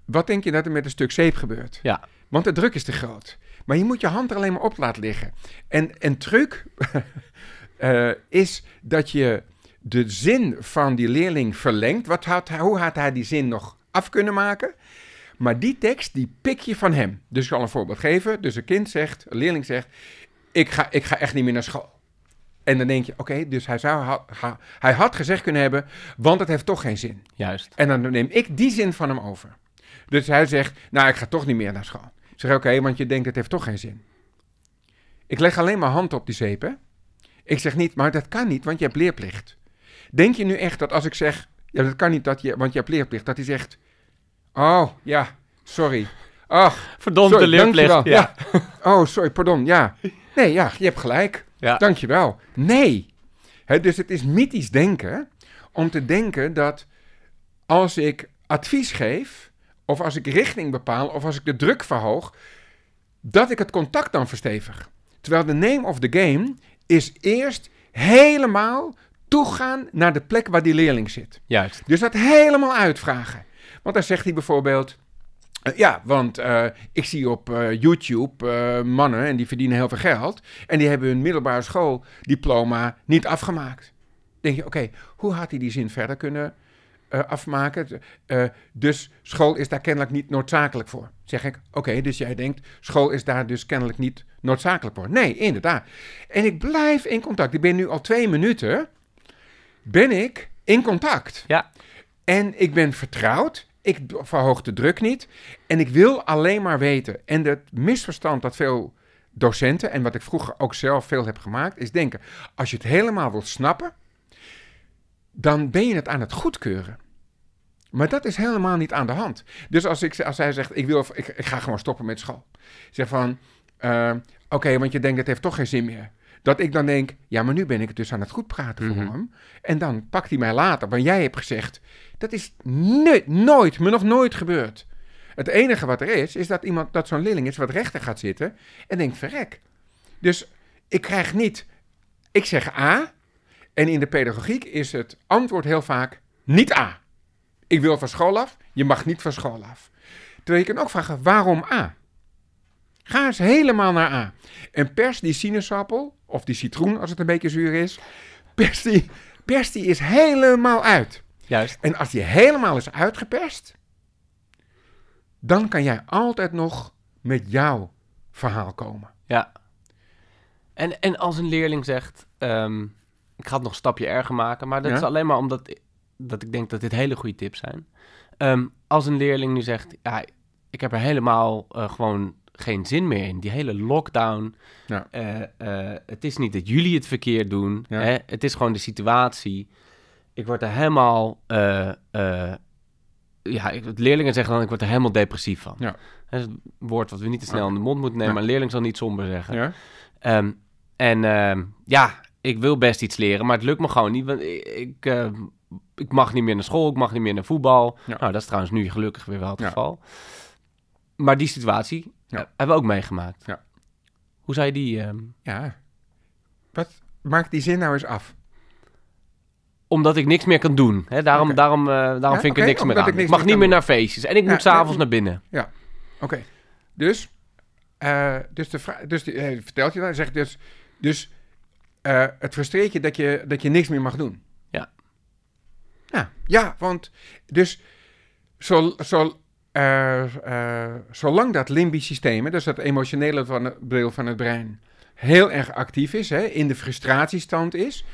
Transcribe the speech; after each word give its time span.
Wat 0.05 0.27
denk 0.27 0.43
je 0.43 0.51
dat 0.51 0.65
er 0.65 0.71
met 0.71 0.85
een 0.85 0.91
stuk 0.91 1.11
zeep 1.11 1.35
gebeurt? 1.35 1.79
Ja. 1.81 2.03
Want 2.29 2.43
de 2.43 2.51
druk 2.51 2.75
is 2.75 2.83
te 2.83 2.91
groot. 2.91 3.37
Maar 3.69 3.77
je 3.77 3.83
moet 3.83 4.01
je 4.01 4.07
hand 4.07 4.31
er 4.31 4.37
alleen 4.37 4.53
maar 4.53 4.61
op 4.61 4.77
laten 4.77 5.01
liggen. 5.01 5.33
En 5.67 5.89
een 5.97 6.17
truc 6.17 6.65
eh, 7.77 8.11
is 8.29 8.63
dat 8.81 9.11
je 9.11 9.43
de 9.79 10.09
zin 10.09 10.55
van 10.59 10.95
die 10.95 11.09
leerling 11.09 11.57
verlengt. 11.57 12.07
Wat 12.07 12.25
had, 12.25 12.49
hoe 12.49 12.79
had 12.79 12.95
hij 12.95 13.11
die 13.11 13.23
zin 13.23 13.47
nog 13.47 13.77
af 13.91 14.09
kunnen 14.09 14.33
maken? 14.33 14.73
Maar 15.37 15.59
die 15.59 15.77
tekst, 15.77 16.13
die 16.13 16.35
pik 16.41 16.59
je 16.59 16.75
van 16.75 16.93
hem. 16.93 17.21
Dus 17.27 17.43
ik 17.43 17.49
zal 17.49 17.61
een 17.61 17.69
voorbeeld 17.69 17.99
geven. 17.99 18.41
Dus 18.41 18.55
een 18.55 18.65
kind 18.65 18.89
zegt, 18.89 19.25
een 19.29 19.37
leerling 19.37 19.65
zegt, 19.65 19.87
ik 20.51 20.69
ga, 20.69 20.91
ik 20.91 21.03
ga 21.03 21.17
echt 21.17 21.33
niet 21.33 21.43
meer 21.43 21.53
naar 21.53 21.63
school. 21.63 21.99
En 22.63 22.77
dan 22.77 22.87
denk 22.87 23.05
je, 23.05 23.13
oké, 23.17 23.47
dus 23.47 23.65
hij, 23.65 23.77
zou, 23.77 24.03
ha- 24.03 24.25
ha- 24.39 24.59
hij 24.79 24.93
had 24.93 25.15
gezegd 25.15 25.41
kunnen 25.41 25.61
hebben, 25.61 25.85
want 26.17 26.39
het 26.39 26.49
heeft 26.49 26.65
toch 26.65 26.81
geen 26.81 26.97
zin. 26.97 27.23
Juist. 27.35 27.73
En 27.75 27.87
dan 27.87 28.01
neem 28.11 28.27
ik 28.29 28.57
die 28.57 28.71
zin 28.71 28.93
van 28.93 29.09
hem 29.09 29.19
over. 29.19 29.57
Dus 30.07 30.27
hij 30.27 30.45
zegt, 30.45 30.79
nou, 30.91 31.07
ik 31.07 31.15
ga 31.15 31.25
toch 31.25 31.45
niet 31.45 31.55
meer 31.55 31.73
naar 31.73 31.85
school. 31.85 32.11
Ik 32.39 32.45
zeg, 32.45 32.55
oké, 32.55 32.81
want 32.81 32.97
je 32.97 33.05
denkt, 33.05 33.25
het 33.25 33.35
heeft 33.35 33.49
toch 33.49 33.63
geen 33.63 33.79
zin. 33.79 34.01
Ik 35.27 35.39
leg 35.39 35.57
alleen 35.57 35.79
maar 35.79 35.89
hand 35.89 36.13
op 36.13 36.25
die 36.25 36.35
zeep, 36.35 36.61
hè. 36.61 36.69
Ik 37.43 37.59
zeg 37.59 37.75
niet, 37.75 37.95
maar 37.95 38.11
dat 38.11 38.27
kan 38.27 38.47
niet, 38.47 38.65
want 38.65 38.79
je 38.79 38.85
hebt 38.85 38.97
leerplicht. 38.97 39.57
Denk 40.11 40.35
je 40.35 40.43
nu 40.43 40.53
echt 40.53 40.79
dat 40.79 40.93
als 40.93 41.05
ik 41.05 41.13
zeg, 41.13 41.49
ja, 41.65 41.83
dat 41.83 41.95
kan 41.95 42.11
niet, 42.11 42.23
dat 42.23 42.41
je, 42.41 42.57
want 42.57 42.73
je 42.73 42.79
hebt 42.79 42.91
leerplicht, 42.91 43.25
dat 43.25 43.35
hij 43.35 43.45
zegt, 43.45 43.77
oh, 44.53 44.89
ja, 45.03 45.35
sorry. 45.63 46.07
Ach, 46.47 46.95
Verdomde 46.99 47.33
sorry, 47.33 47.49
leerplicht. 47.49 48.03
Ja. 48.03 48.33
oh, 48.83 49.05
sorry, 49.05 49.31
pardon, 49.31 49.65
ja. 49.65 49.95
Nee, 50.35 50.53
ja, 50.53 50.71
je 50.77 50.85
hebt 50.85 50.99
gelijk. 50.99 51.45
Ja. 51.57 51.77
Dankjewel. 51.77 52.39
Nee. 52.53 53.13
Dus 53.81 53.97
het 53.97 54.11
is 54.11 54.23
mythisch 54.23 54.69
denken 54.69 55.29
om 55.71 55.89
te 55.89 56.05
denken 56.05 56.53
dat 56.53 56.85
als 57.65 57.97
ik 57.97 58.29
advies 58.45 58.91
geef, 58.91 59.48
of 59.89 60.01
als 60.01 60.15
ik 60.15 60.27
richting 60.27 60.71
bepaal, 60.71 61.07
of 61.07 61.25
als 61.25 61.35
ik 61.35 61.45
de 61.45 61.55
druk 61.55 61.83
verhoog, 61.83 62.35
dat 63.21 63.51
ik 63.51 63.57
het 63.57 63.71
contact 63.71 64.11
dan 64.11 64.27
verstevig. 64.27 64.89
Terwijl 65.21 65.45
de 65.45 65.53
name 65.53 65.87
of 65.87 65.99
the 65.99 66.07
game 66.19 66.55
is 66.85 67.13
eerst 67.19 67.69
helemaal 67.91 68.95
toegaan 69.27 69.87
naar 69.91 70.13
de 70.13 70.21
plek 70.21 70.47
waar 70.47 70.63
die 70.63 70.73
leerling 70.73 71.09
zit. 71.09 71.41
Juist. 71.45 71.81
Dus 71.85 71.99
dat 71.99 72.13
helemaal 72.13 72.75
uitvragen. 72.75 73.45
Want 73.83 73.95
dan 73.95 74.03
zegt 74.03 74.23
hij 74.23 74.33
bijvoorbeeld. 74.33 74.97
eh, 75.61 75.77
ja, 75.77 76.01
want 76.03 76.37
eh, 76.37 76.65
ik 76.91 77.05
zie 77.05 77.29
op 77.29 77.49
eh, 77.49 77.81
YouTube 77.81 78.83
mannen 78.85 79.25
en 79.25 79.35
die 79.35 79.47
verdienen 79.47 79.77
heel 79.77 79.89
veel 79.89 79.97
geld. 79.97 80.41
En 80.67 80.79
die 80.79 80.87
hebben 80.87 81.07
hun 81.07 81.21
middelbare 81.21 81.61
schooldiploma 81.61 82.97
niet 83.05 83.27
afgemaakt. 83.27 83.93
Denk 84.41 84.55
je, 84.55 84.65
oké, 84.65 84.89
hoe 85.15 85.33
had 85.33 85.49
hij 85.49 85.59
die 85.59 85.71
zin 85.71 85.89
verder 85.89 86.15
kunnen 86.15 86.53
eh, 87.09 87.19
afmaken? 87.19 88.01
Eh, 88.25 88.43
dus 88.71 89.11
school 89.21 89.55
is 89.55 89.67
daar 89.67 89.81
kennelijk 89.81 90.11
niet 90.11 90.29
noodzakelijk 90.29 90.89
voor. 90.89 91.11
Zeg 91.23 91.43
ik, 91.43 91.59
oké, 91.71 92.01
dus 92.01 92.17
jij 92.17 92.35
denkt, 92.35 92.67
school 92.79 93.09
is 93.09 93.23
daar 93.23 93.47
dus 93.47 93.65
kennelijk 93.65 93.97
niet 93.97 94.25
noodzakelijk 94.41 94.95
voor. 94.95 95.09
Nee, 95.09 95.35
inderdaad. 95.35 95.87
En 96.27 96.45
ik 96.45 96.59
blijf 96.59 97.05
in 97.05 97.21
contact. 97.21 97.53
Ik 97.53 97.61
ben 97.61 97.75
nu 97.75 97.87
al 97.87 98.01
twee 98.01 98.27
minuten, 98.27 98.87
ben 99.81 100.11
ik 100.11 100.49
in 100.63 100.83
contact. 100.83 101.43
Ja. 101.47 101.71
En 102.23 102.61
ik 102.61 102.73
ben 102.73 102.93
vertrouwd. 102.93 103.67
Ik 103.81 103.99
verhoog 104.21 104.61
de 104.61 104.73
druk 104.73 105.01
niet. 105.01 105.27
En 105.67 105.79
ik 105.79 105.89
wil 105.89 106.23
alleen 106.23 106.61
maar 106.61 106.79
weten. 106.79 107.19
En 107.25 107.45
het 107.45 107.71
misverstand 107.71 108.41
dat 108.41 108.55
veel 108.55 108.93
docenten, 109.31 109.91
en 109.91 110.01
wat 110.01 110.15
ik 110.15 110.21
vroeger 110.21 110.53
ook 110.57 110.73
zelf 110.73 111.05
veel 111.05 111.25
heb 111.25 111.37
gemaakt, 111.37 111.77
is 111.77 111.91
denken: 111.91 112.21
als 112.55 112.69
je 112.69 112.75
het 112.75 112.85
helemaal 112.85 113.31
wilt 113.31 113.47
snappen, 113.47 113.93
dan 115.41 115.69
ben 115.69 115.87
je 115.87 115.95
het 115.95 116.07
aan 116.07 116.19
het 116.19 116.31
goedkeuren. 116.33 116.97
Maar 117.91 118.09
dat 118.09 118.25
is 118.25 118.35
helemaal 118.35 118.77
niet 118.77 118.93
aan 118.93 119.07
de 119.07 119.11
hand. 119.13 119.43
Dus 119.69 119.85
als, 119.85 120.03
ik, 120.03 120.19
als 120.19 120.37
hij 120.37 120.51
zegt: 120.51 120.77
ik, 120.77 120.85
wil, 120.85 121.05
ik, 121.13 121.27
ik 121.27 121.45
ga 121.45 121.59
gewoon 121.59 121.79
stoppen 121.79 122.05
met 122.05 122.19
school. 122.19 122.45
Zeg 122.91 123.07
van: 123.07 123.37
eh, 123.77 124.11
oké, 124.49 124.77
want 124.79 124.91
je 124.91 124.99
denkt 124.99 125.17
het 125.17 125.27
heeft 125.27 125.41
toch 125.41 125.55
geen 125.55 125.67
zin 125.67 125.85
meer. 125.85 126.11
Dat 126.41 126.59
ik 126.59 126.71
dan 126.71 126.85
denk: 126.85 127.15
ja, 127.27 127.43
maar 127.43 127.53
nu 127.53 127.65
ben 127.65 127.81
ik 127.81 127.87
het 127.87 127.97
dus 127.97 128.13
aan 128.13 128.19
het 128.19 128.29
goed 128.29 128.47
praten 128.47 128.87
voor 128.87 128.95
Mhm. 129.03 129.11
hem. 129.11 129.33
En 129.61 129.77
dan 129.77 130.09
pakt 130.09 130.29
hij 130.29 130.37
mij 130.37 130.53
later. 130.53 130.89
Want 130.89 131.03
jij 131.03 131.21
hebt 131.21 131.37
gezegd: 131.37 131.81
dat 132.17 132.31
is 132.33 132.53
nooit, 132.63 133.27
nooit, 133.27 133.79
me 133.79 133.89
nog 133.89 134.03
nooit 134.03 134.35
gebeurd. 134.35 134.87
Het 135.35 135.47
enige 135.47 135.85
wat 135.85 136.01
er 136.01 136.09
is, 136.09 136.35
is 136.35 136.47
dat 136.47 136.63
iemand, 136.63 136.93
dat 136.93 137.07
zo'n 137.07 137.21
leerling 137.21 137.47
is 137.47 137.57
wat 137.57 137.69
rechter 137.69 138.01
gaat 138.01 138.19
zitten 138.19 138.57
en 138.87 138.97
denkt, 138.97 139.17
verrek. 139.17 139.61
Dus 140.19 140.47
ik 140.87 141.01
krijg 141.01 141.33
niet, 141.33 141.65
ik 142.31 142.45
zeg 142.45 142.77
A, 142.79 143.13
en 143.79 143.87
in 143.87 143.99
de 143.99 144.07
pedagogiek 144.07 144.63
is 144.63 144.91
het 144.91 145.17
antwoord 145.27 145.65
heel 145.65 145.81
vaak 145.81 146.21
niet 146.43 146.77
A. 146.77 146.99
Ik 147.67 147.81
wil 147.81 147.97
van 147.97 148.07
school 148.07 148.39
af, 148.39 148.57
je 148.73 148.85
mag 148.85 149.05
niet 149.05 149.21
van 149.21 149.31
school 149.31 149.63
af. 149.63 149.91
Terwijl 150.43 150.65
je 150.65 150.73
kan 150.73 150.83
ook 150.83 150.89
vragen, 150.89 151.23
waarom 151.23 151.65
A? 151.71 151.95
Ga 153.03 153.25
eens 153.25 153.37
helemaal 153.37 153.91
naar 153.91 154.11
A. 154.11 154.33
En 154.71 154.93
pers 154.93 155.19
die 155.19 155.33
sinaasappel, 155.33 156.17
of 156.25 156.43
die 156.43 156.55
citroen 156.55 156.99
als 156.99 157.09
het 157.09 157.19
een 157.19 157.25
beetje 157.25 157.49
zuur 157.49 157.73
is, 157.73 157.99
pers 158.55 158.81
die, 158.81 159.09
pers 159.45 159.71
die 159.71 159.85
is 159.85 159.99
helemaal 159.99 160.83
uit. 160.83 161.23
Juist. 161.45 161.77
En 161.81 161.95
als 161.95 162.09
die 162.09 162.21
helemaal 162.21 162.77
is 162.77 162.91
uitgeperst, 162.91 163.75
dan 165.39 165.67
kan 165.67 165.83
jij 165.83 166.01
altijd 166.05 166.51
nog 166.51 166.93
met 167.21 167.51
jouw 167.51 167.91
verhaal 168.31 168.73
komen. 168.73 169.09
Ja. 169.25 169.51
En, 170.73 170.99
en 170.99 171.17
als 171.17 171.37
een 171.37 171.49
leerling 171.49 171.85
zegt, 171.85 172.25
ehm, 172.37 172.85
ik 173.39 173.47
ga 173.47 173.53
het 173.53 173.61
nog 173.63 173.71
een 173.71 173.77
stapje 173.77 174.07
erger 174.07 174.35
maken, 174.35 174.67
maar 174.67 174.81
dat 174.81 174.91
Ja? 174.91 174.97
is 174.97 175.03
alleen 175.03 175.25
maar 175.25 175.37
omdat 175.37 175.79
dat 176.17 176.43
ik 176.43 176.51
denk 176.51 176.69
dat 176.69 176.81
dit 176.81 176.91
hele 176.91 177.15
goede 177.15 177.35
tips 177.35 177.59
zijn. 177.59 177.87
Ehm, 178.37 178.65
als 178.87 179.05
een 179.05 179.17
leerling 179.17 179.53
nu 179.53 179.61
zegt, 179.61 179.95
ja, 180.03 180.23
ik 180.69 180.81
heb 180.81 180.91
er 180.91 180.99
helemaal 180.99 181.65
eh, 181.69 181.89
gewoon 181.91 182.33
geen 182.51 182.85
zin 182.85 183.07
meer 183.07 183.27
in. 183.27 183.39
Die 183.39 183.51
hele 183.51 183.73
lockdown. 183.75 184.55
Ja. 184.87 185.07
eh, 185.11 185.41
eh, 185.57 185.97
het 186.05 186.23
is 186.23 186.37
niet 186.37 186.53
dat 186.53 186.67
jullie 186.67 186.95
het 186.95 187.07
verkeerd 187.07 187.49
doen. 187.49 187.85
Ja. 187.89 187.99
Hè? 187.99 188.17
Het 188.25 188.43
is 188.43 188.53
gewoon 188.53 188.73
de 188.73 188.79
situatie. 188.79 189.67
Ik 190.33 190.45
word 190.45 190.61
er 190.61 190.69
helemaal... 190.69 191.39
ja, 193.41 193.69
ik, 193.69 193.99
leerlingen 193.99 194.33
zeggen 194.33 194.53
dan, 194.53 194.61
ik 194.63 194.69
word 194.69 194.81
er 194.81 194.87
helemaal 194.87 195.11
depressief 195.11 195.61
van. 195.61 195.75
Ja. 195.79 195.95
Dat 196.29 196.39
is 196.39 196.45
een 196.45 196.61
woord 196.77 197.11
wat 197.11 197.19
we 197.19 197.27
niet 197.27 197.39
te 197.39 197.45
snel 197.45 197.67
in 197.67 197.73
de 197.73 197.79
mond 197.79 197.99
moeten 197.99 198.17
nemen, 198.17 198.33
maar 198.33 198.43
een 198.43 198.49
leerling 198.49 198.71
zal 198.71 198.81
niet 198.81 198.97
somber 198.97 199.25
zeggen. 199.25 199.55
Ja? 199.55 199.71
Ehm, 200.19 200.51
en 200.95 201.23
ehm, 201.23 201.63
ja, 201.85 202.19
ik 202.41 202.59
wil 202.59 202.77
best 202.77 203.01
iets 203.01 203.17
leren, 203.17 203.45
maar 203.45 203.55
het 203.55 203.65
lukt 203.65 203.79
me 203.79 203.87
gewoon 203.87 204.11
niet. 204.11 204.25
Want 204.25 204.41
ik, 204.41 204.63
ik, 204.67 205.05
eh, 205.05 205.29
ik 205.95 206.11
mag 206.11 206.33
niet 206.33 206.43
meer 206.43 206.55
naar 206.55 206.63
school, 206.63 206.89
ik 206.89 206.95
mag 206.97 207.11
niet 207.11 207.21
meer 207.21 207.33
naar 207.33 207.43
voetbal. 207.43 207.97
Ja. 208.05 208.17
Nou, 208.19 208.31
dat 208.31 208.41
is 208.41 208.47
trouwens 208.47 208.71
nu 208.73 208.89
gelukkig 208.89 209.25
weer 209.25 209.39
wel 209.39 209.49
het 209.49 209.59
Ja. 209.59 209.67
geval. 209.67 209.99
Maar 211.15 211.37
die 211.37 211.47
situatie 211.47 212.11
Ja. 212.27 212.37
eh, 212.37 212.45
hebben 212.55 212.75
we 212.75 212.81
ook 212.81 212.87
meegemaakt. 212.87 213.43
Ja. 213.45 213.63
Hoe 214.41 214.63
je 214.65 214.71
die... 214.71 215.01
ehm, 215.01 215.17
Ja. 215.43 215.75
Wat, 216.73 216.91
maak 217.21 217.51
die 217.51 217.61
zin 217.61 217.79
nou 217.79 217.93
eens 217.93 218.05
af. 218.05 218.35
omdat 219.87 220.17
ik 220.17 220.25
niks 220.25 220.45
meer 220.45 220.59
kan 220.59 220.75
doen. 220.75 221.05
Hè? 221.09 221.23
Daarom, 221.23 221.55
daarom, 221.55 221.79
eh, 221.87 221.93
daarom 221.95 222.21
Ja, 222.21 222.39
vind 222.39 222.53
ik 222.57 222.61
er 222.61 222.67
niks 222.67 222.83
meer 222.83 222.97
aan. 222.97 223.07
ik 223.07 223.13
niks 223.15 223.29
mag 223.29 223.39
meer 223.39 223.47
niet 223.47 223.57
meer 223.57 223.67
naar 223.67 223.81
feestjes. 223.81 224.23
En 224.25 224.35
ik 224.35 224.43
Ja, 224.43 224.49
moet 224.51 224.61
s'avonds 224.61 224.97
naar 224.97 225.07
binnen. 225.07 225.43
Oké. 226.21 226.43
Dus, 226.93 227.29
dus, 228.53 228.69
de 228.69 229.03
dus 229.07 229.23
die, 229.23 229.61
vertelt 229.61 229.93
je 229.93 229.99
dan, 229.99 230.15
zegt 230.15 230.33
dus, 230.33 230.57
dus 230.97 231.31
eh, 232.01 232.25
het 232.39 232.53
frustreert 232.53 232.93
je 232.93 232.99
dat, 232.99 233.15
je 233.15 233.43
dat 233.47 233.61
je 233.61 233.69
niks 233.69 233.87
meer 233.87 234.01
mag 234.01 234.15
doen. 234.15 234.43
Ja. 234.69 234.91
Ja, 236.05 236.31
ja 236.45 236.75
want 236.77 237.11
dus 237.45 237.81
zo, 238.57 238.95
zo, 239.05 239.41
eh, 239.71 240.35
eh, 240.85 240.95
zolang 241.11 241.53
dat 241.53 241.69
limbisch 241.69 242.05
systeem, 242.05 242.51
dus 242.51 242.63
dat 242.63 242.77
emotionele 242.77 243.45
van 243.45 243.65
het, 243.65 243.75
van 244.13 244.25
het 244.25 244.37
brein, 244.37 244.81
heel 245.13 245.51
erg 245.51 245.73
actief 245.73 246.13
is, 246.13 246.29
hè, 246.29 246.43
in 246.43 246.67
de 246.67 246.75
frustratiestand 246.75 247.73
is, 247.73 248.05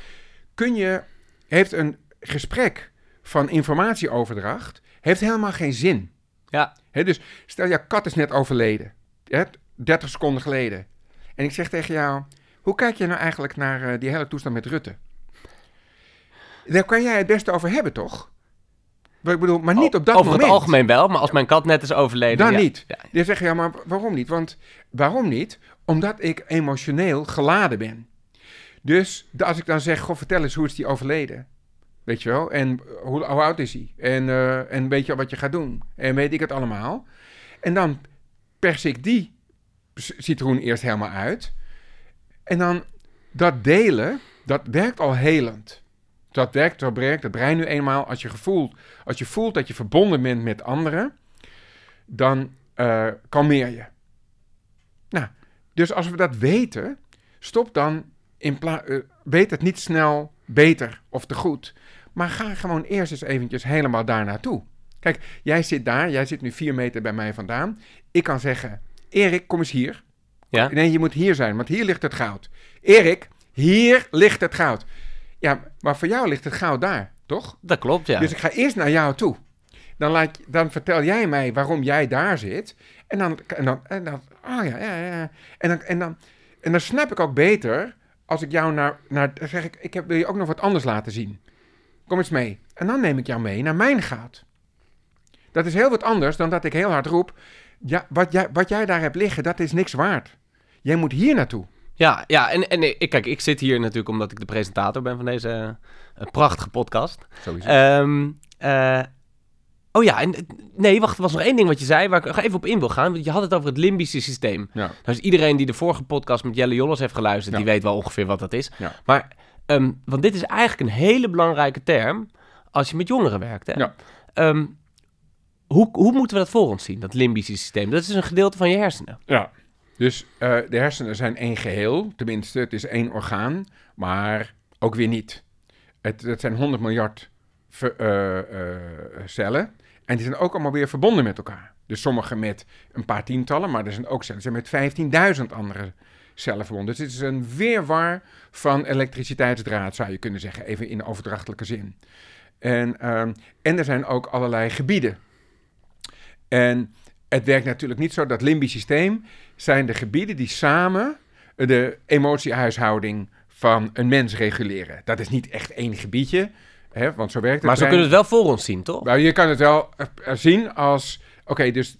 kun 0.54 0.74
je, 0.74 1.02
heeft 1.46 1.72
een 1.72 1.96
gesprek 2.20 2.90
van 3.22 3.50
informatieoverdracht, 3.50 4.82
heeft 5.00 5.20
helemaal 5.20 5.52
geen 5.52 5.72
zin. 5.72 6.10
Ja, 6.48 6.76
Hè, 6.96 7.04
dus 7.04 7.20
stel, 7.46 7.68
jouw 7.68 7.84
kat 7.88 8.06
is 8.06 8.14
net 8.14 8.30
overleden. 8.30 8.92
Hè, 9.24 9.42
30 9.74 10.08
seconden 10.08 10.42
geleden. 10.42 10.86
En 11.34 11.44
ik 11.44 11.52
zeg 11.52 11.68
tegen 11.68 11.94
jou, 11.94 12.22
hoe 12.66 12.74
kijk 12.74 12.96
je 12.96 13.06
nou 13.06 13.20
eigenlijk 13.20 13.56
naar 13.56 13.92
eh, 13.92 14.00
die 14.00 14.10
hele 14.10 14.28
toestand 14.28 14.54
met 14.54 14.66
Rutte? 14.66 14.96
Daar 16.64 16.84
kan 16.84 17.02
jij 17.02 17.16
het 17.16 17.26
beste 17.26 17.50
over 17.50 17.70
hebben, 17.70 17.92
toch? 17.92 18.30
Ik 19.22 19.40
bedoel, 19.40 19.58
maar 19.58 19.74
niet 19.74 19.94
op 19.94 20.06
dat 20.06 20.14
over 20.14 20.26
moment. 20.26 20.42
het 20.42 20.52
algemeen 20.52 20.86
wel, 20.86 21.08
maar 21.08 21.18
als 21.18 21.30
mijn 21.30 21.46
kat 21.46 21.64
net 21.64 21.82
is 21.82 21.92
overleden... 21.92 22.36
Dan 22.36 22.52
ja. 22.52 22.58
niet. 22.58 22.84
Ja. 22.88 22.98
Dan 23.12 23.24
zeg 23.24 23.38
je, 23.38 23.44
ja, 23.44 23.54
maar 23.54 23.72
waarom 23.84 24.14
niet? 24.14 24.28
Want 24.28 24.58
waarom 24.90 25.28
niet? 25.28 25.58
Omdat 25.84 26.14
ik 26.18 26.44
emotioneel 26.46 27.24
geladen 27.24 27.78
ben. 27.78 28.06
Dus 28.82 29.28
als 29.38 29.58
ik 29.58 29.66
dan 29.66 29.80
zeg, 29.80 30.00
goh, 30.00 30.16
vertel 30.16 30.42
eens, 30.42 30.54
hoe 30.54 30.66
is 30.66 30.74
die 30.74 30.86
overleden? 30.86 31.46
Weet 32.04 32.22
je 32.22 32.30
wel? 32.30 32.50
En 32.50 32.80
eh, 32.80 33.02
hoe, 33.02 33.24
hoe 33.24 33.42
oud 33.42 33.58
is 33.58 33.72
hij? 33.72 33.92
En, 33.96 34.28
eh, 34.28 34.72
en 34.72 34.88
weet 34.88 35.06
je 35.06 35.16
wat 35.16 35.30
je 35.30 35.36
gaat 35.36 35.52
doen? 35.52 35.82
En 35.96 36.14
weet 36.14 36.32
ik 36.32 36.40
het 36.40 36.52
allemaal? 36.52 37.06
En 37.60 37.74
dan 37.74 38.00
pers 38.58 38.84
ik 38.84 39.02
die 39.02 39.34
citroen 39.94 40.58
eerst 40.58 40.82
helemaal 40.82 41.10
uit. 41.10 41.54
En 42.46 42.58
dan 42.58 42.84
dat 43.30 43.64
delen, 43.64 44.20
dat 44.44 44.60
werkt 44.70 45.00
al 45.00 45.14
helend. 45.14 45.82
Dat 46.30 46.54
werkt, 46.54 46.80
zo 46.80 46.92
werkt 46.92 47.22
het 47.22 47.32
brein 47.32 47.56
nu 47.56 47.64
eenmaal. 47.64 48.06
Als 48.06 48.22
je, 48.22 48.28
gevoelt, 48.28 48.74
als 49.04 49.18
je 49.18 49.26
voelt 49.26 49.54
dat 49.54 49.68
je 49.68 49.74
verbonden 49.74 50.22
bent 50.22 50.42
met 50.42 50.62
anderen, 50.62 51.16
dan 52.04 52.52
eh, 52.74 53.08
kalmeer 53.28 53.68
je. 53.68 53.84
Nou, 55.08 55.26
dus 55.74 55.92
als 55.92 56.10
we 56.10 56.16
dat 56.16 56.36
weten, 56.36 56.98
stop 57.38 57.74
dan 57.74 58.04
in 58.38 58.58
plaats. 58.58 58.90
weet 59.22 59.50
het 59.50 59.62
niet 59.62 59.78
snel 59.78 60.32
beter 60.44 61.00
of 61.08 61.26
te 61.26 61.34
goed. 61.34 61.74
Maar 62.12 62.28
ga 62.28 62.54
gewoon 62.54 62.82
eerst 62.82 63.12
eens 63.12 63.22
eventjes 63.22 63.64
helemaal 63.64 64.04
daar 64.04 64.24
naartoe. 64.24 64.62
Kijk, 65.00 65.40
jij 65.42 65.62
zit 65.62 65.84
daar, 65.84 66.10
jij 66.10 66.26
zit 66.26 66.40
nu 66.40 66.52
vier 66.52 66.74
meter 66.74 67.02
bij 67.02 67.12
mij 67.12 67.34
vandaan. 67.34 67.80
Ik 68.10 68.24
kan 68.24 68.40
zeggen, 68.40 68.82
Erik, 69.08 69.46
kom 69.46 69.58
eens 69.58 69.70
hier. 69.70 70.04
Ja? 70.56 70.68
Nee, 70.72 70.90
je 70.90 70.98
moet 70.98 71.12
hier 71.12 71.34
zijn, 71.34 71.56
want 71.56 71.68
hier 71.68 71.84
ligt 71.84 72.02
het 72.02 72.14
goud. 72.14 72.50
Erik, 72.80 73.28
hier 73.52 74.06
ligt 74.10 74.40
het 74.40 74.54
goud. 74.54 74.84
Ja, 75.38 75.60
maar 75.80 75.96
voor 75.96 76.08
jou 76.08 76.28
ligt 76.28 76.44
het 76.44 76.52
goud 76.52 76.80
daar, 76.80 77.12
toch? 77.26 77.58
Dat 77.60 77.78
klopt, 77.78 78.06
ja. 78.06 78.20
Dus 78.20 78.30
ik 78.30 78.38
ga 78.38 78.50
eerst 78.50 78.76
naar 78.76 78.90
jou 78.90 79.14
toe. 79.14 79.36
Dan, 79.98 80.10
laat, 80.10 80.40
dan 80.46 80.70
vertel 80.70 81.02
jij 81.02 81.26
mij 81.26 81.52
waarom 81.52 81.82
jij 81.82 82.08
daar 82.08 82.38
zit. 82.38 82.76
En 83.06 83.18
dan, 83.18 83.38
en 83.46 83.64
dan, 83.64 83.80
en 83.86 84.04
dan 84.04 84.22
oh 84.44 84.64
ja, 84.64 84.78
ja, 84.78 84.96
ja. 84.96 85.30
En 85.58 85.68
dan, 85.68 85.82
en 85.82 85.98
dan, 85.98 86.16
en 86.60 86.70
dan 86.70 86.80
snap 86.80 87.12
ik 87.12 87.20
ook 87.20 87.34
beter 87.34 87.96
als 88.24 88.42
ik 88.42 88.50
jou 88.50 88.72
naar, 88.72 88.98
naar 89.08 89.32
zeg 89.42 89.64
ik, 89.64 89.76
ik 89.80 89.94
heb, 89.94 90.06
wil 90.06 90.16
je 90.16 90.26
ook 90.26 90.36
nog 90.36 90.46
wat 90.46 90.60
anders 90.60 90.84
laten 90.84 91.12
zien. 91.12 91.40
Kom 92.06 92.18
eens 92.18 92.30
mee. 92.30 92.60
En 92.74 92.86
dan 92.86 93.00
neem 93.00 93.18
ik 93.18 93.26
jou 93.26 93.40
mee 93.40 93.62
naar 93.62 93.74
mijn 93.74 94.02
goud. 94.02 94.44
Dat 95.52 95.66
is 95.66 95.74
heel 95.74 95.90
wat 95.90 96.02
anders 96.02 96.36
dan 96.36 96.50
dat 96.50 96.64
ik 96.64 96.72
heel 96.72 96.90
hard 96.90 97.06
roep, 97.06 97.38
ja, 97.78 98.06
wat 98.08 98.32
jij, 98.32 98.48
wat 98.52 98.68
jij 98.68 98.86
daar 98.86 99.00
hebt 99.00 99.16
liggen, 99.16 99.42
dat 99.42 99.60
is 99.60 99.72
niks 99.72 99.92
waard. 99.92 100.36
Jij 100.86 100.96
moet 100.96 101.12
hier 101.12 101.34
naartoe. 101.34 101.64
Ja, 101.94 102.24
ja 102.26 102.50
en, 102.50 102.68
en 102.68 103.00
ik, 103.00 103.10
kijk, 103.10 103.26
ik 103.26 103.40
zit 103.40 103.60
hier 103.60 103.80
natuurlijk 103.80 104.08
omdat 104.08 104.30
ik 104.30 104.38
de 104.38 104.44
presentator 104.44 105.02
ben 105.02 105.16
van 105.16 105.24
deze 105.24 105.76
eh, 106.14 106.26
prachtige 106.30 106.68
podcast. 106.68 107.26
Sowieso. 107.44 107.68
Ehm, 107.68 108.30
eh, 108.58 109.02
oh 109.92 110.04
ja, 110.04 110.20
en, 110.20 110.34
nee, 110.76 111.00
wacht, 111.00 111.16
er 111.16 111.22
was 111.22 111.32
nog 111.32 111.40
één 111.40 111.56
ding 111.56 111.68
wat 111.68 111.78
je 111.78 111.84
zei 111.84 112.08
waar 112.08 112.18
ik 112.18 112.24
nog 112.24 112.38
even 112.38 112.54
op 112.54 112.66
in 112.66 112.78
wil 112.78 112.88
gaan. 112.88 113.12
Want 113.12 113.24
je 113.24 113.30
had 113.30 113.42
het 113.42 113.54
over 113.54 113.68
het 113.68 113.76
limbische 113.78 114.20
systeem. 114.20 114.70
ja. 114.72 114.90
Dus 115.02 115.18
iedereen 115.18 115.56
die 115.56 115.66
de 115.66 115.72
vorige 115.74 116.02
podcast 116.02 116.44
met 116.44 116.56
Jelle 116.56 116.74
Jolles 116.74 116.98
heeft 116.98 117.14
geluisterd, 117.14 117.56
Ja. 117.56 117.62
die 117.62 117.72
weet 117.72 117.82
wel 117.82 117.96
ongeveer 117.96 118.26
wat 118.26 118.38
dat 118.38 118.52
is. 118.52 118.70
Ja. 118.78 118.92
Maar, 119.04 119.36
ehm, 119.66 119.90
want 120.04 120.22
dit 120.22 120.34
is 120.34 120.42
eigenlijk 120.42 120.80
een 120.80 120.96
hele 120.96 121.30
belangrijke 121.30 121.82
term 121.82 122.28
als 122.70 122.90
je 122.90 122.96
met 122.96 123.08
jongeren 123.08 123.38
werkt. 123.40 123.66
Hè? 123.66 123.72
Ja. 123.72 123.94
Ehm, 124.34 124.66
hoe, 125.66 125.88
hoe 125.92 126.12
moeten 126.12 126.36
we 126.36 126.42
dat 126.42 126.52
voor 126.52 126.68
ons 126.68 126.84
zien, 126.84 127.00
dat 127.00 127.14
limbische 127.14 127.56
systeem? 127.56 127.90
Dat 127.90 128.00
is 128.02 128.08
een 128.08 128.22
gedeelte 128.22 128.56
van 128.56 128.70
je 128.70 128.76
hersenen. 128.76 129.18
Ja. 129.24 129.50
Dus 129.96 130.26
eh, 130.38 130.58
de 130.68 130.76
hersenen 130.76 131.16
zijn 131.16 131.36
één 131.36 131.56
geheel, 131.56 132.12
tenminste, 132.16 132.58
het 132.58 132.72
is 132.72 132.86
één 132.86 133.12
orgaan, 133.12 133.66
maar 133.94 134.54
ook 134.78 134.94
weer 134.94 135.08
niet. 135.08 135.42
Het, 136.00 136.22
het 136.22 136.40
zijn 136.40 136.54
100 136.54 136.82
miljard 136.82 137.30
eh, 137.80 138.38
eh, 138.38 138.80
cellen 139.24 139.74
en 140.04 140.16
die 140.16 140.24
zijn 140.24 140.36
ook 140.36 140.52
allemaal 140.52 140.72
weer 140.72 140.88
verbonden 140.88 141.24
met 141.24 141.36
elkaar. 141.36 141.74
Dus 141.86 142.00
sommige 142.00 142.36
met 142.36 142.66
een 142.92 143.04
paar 143.04 143.24
tientallen, 143.24 143.70
maar 143.70 143.86
er 143.86 143.92
zijn 143.92 144.06
ook 144.06 144.24
cellen 144.24 144.42
die 144.42 144.62
zijn 144.68 144.90
met 145.12 145.36
15.000 145.38 145.52
andere 145.52 145.92
cellen 146.34 146.66
verbonden. 146.66 146.94
Dus 146.94 147.04
het 147.04 147.14
is 147.14 147.20
een 147.20 147.48
weerwar 147.56 148.22
van 148.50 148.84
elektriciteitsdraad, 148.84 149.94
zou 149.94 150.10
je 150.10 150.18
kunnen 150.18 150.40
zeggen, 150.40 150.64
even 150.64 150.88
in 150.88 151.04
overdrachtelijke 151.04 151.64
zin. 151.64 151.96
En, 152.58 153.00
ehm, 153.00 153.32
en 153.62 153.78
er 153.78 153.84
zijn 153.84 154.04
ook 154.04 154.26
allerlei 154.26 154.70
gebieden. 154.70 155.18
En 156.48 156.94
het 157.28 157.44
werkt 157.44 157.66
natuurlijk 157.66 158.00
niet 158.00 158.12
zo. 158.12 158.26
Dat 158.26 158.42
limbisch 158.42 158.72
systeem 158.72 159.24
zijn 159.56 159.86
de 159.86 159.94
gebieden 159.94 160.36
die 160.36 160.48
samen 160.48 161.16
de 161.56 161.98
emotiehuishouding 162.06 163.28
van 163.56 163.90
een 163.92 164.08
mens 164.08 164.36
reguleren. 164.36 165.00
Dat 165.04 165.20
is 165.20 165.28
niet 165.28 165.48
echt 165.48 165.72
één 165.72 165.94
gebiedje, 165.94 166.50
hè, 166.92 167.14
want 167.14 167.32
zo 167.32 167.40
werkt 167.40 167.56
het. 167.56 167.64
Maar 167.64 167.76
zo 167.76 167.86
kunnen 167.86 168.08
we 168.08 168.16
het 168.16 168.28
wel 168.28 168.40
voor 168.40 168.50
ons 168.50 168.64
zien, 168.64 168.82
toch? 168.82 169.04
Nou, 169.04 169.18
je 169.18 169.32
kan 169.32 169.48
het 169.48 169.58
wel 169.58 169.88
eh, 169.96 170.06
eh, 170.24 170.34
zien 170.34 170.74
als, 170.74 171.22
oké, 171.44 171.70
dus 171.70 171.96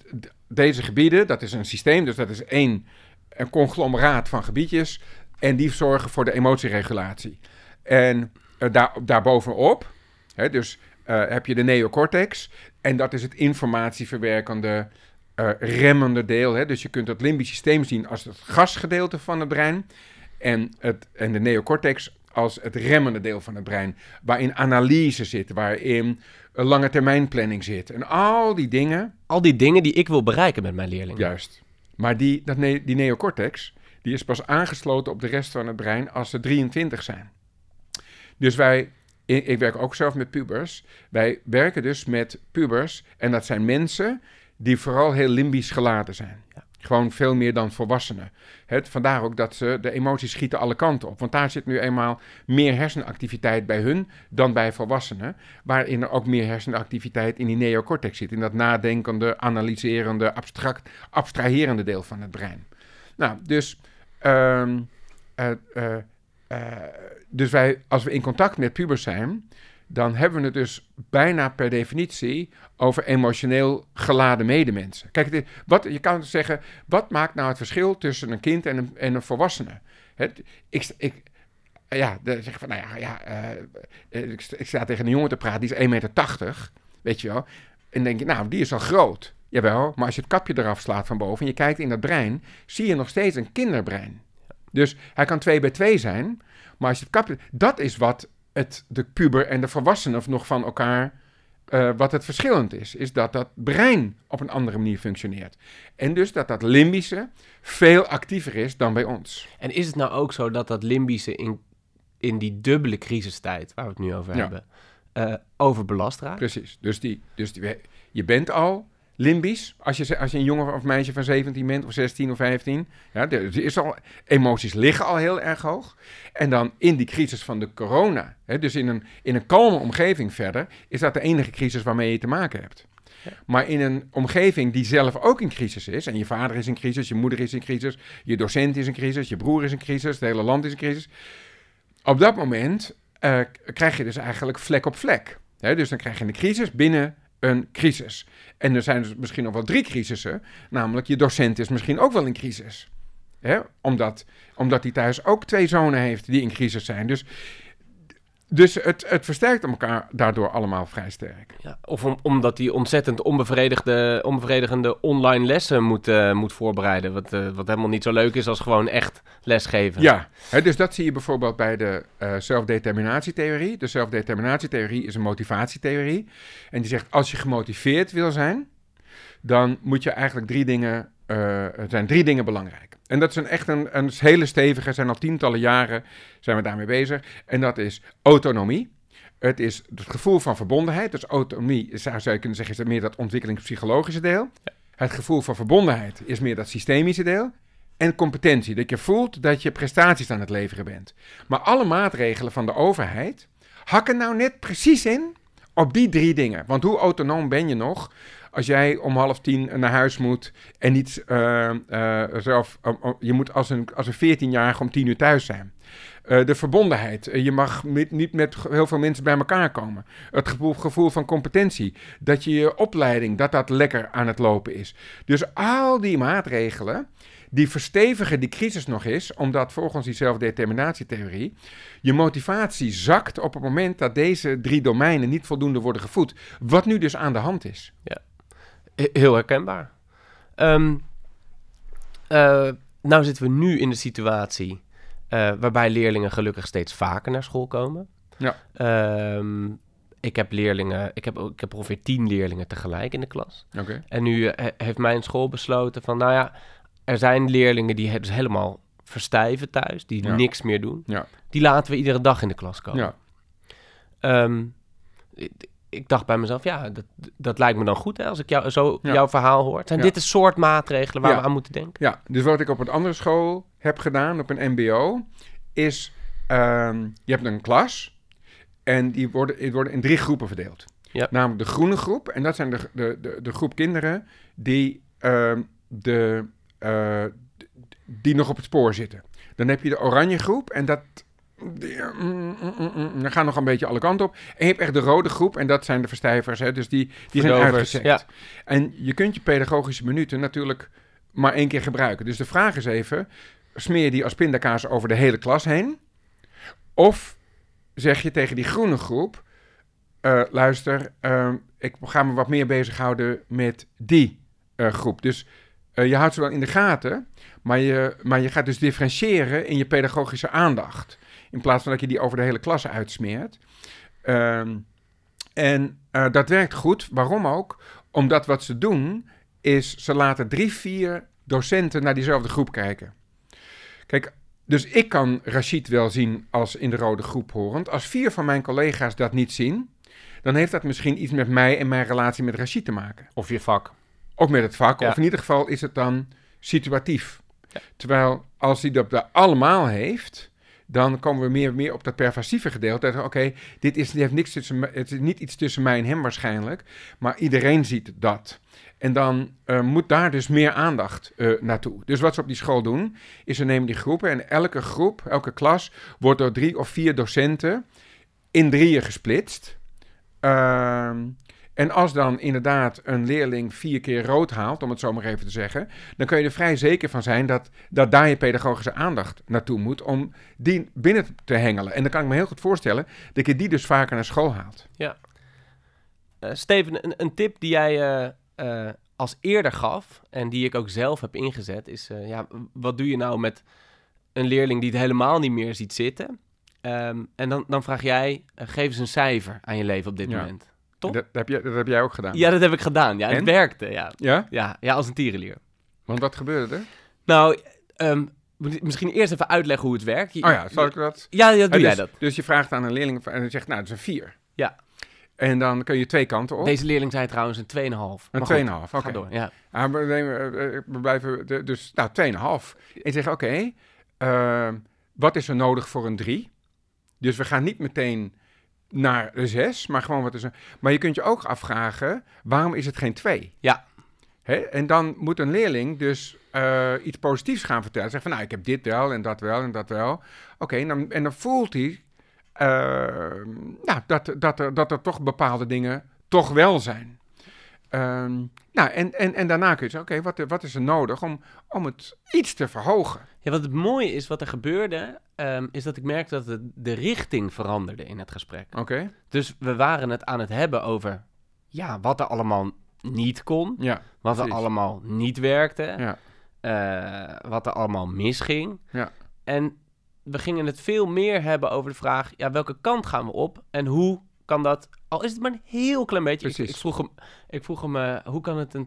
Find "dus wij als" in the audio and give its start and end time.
67.28-68.04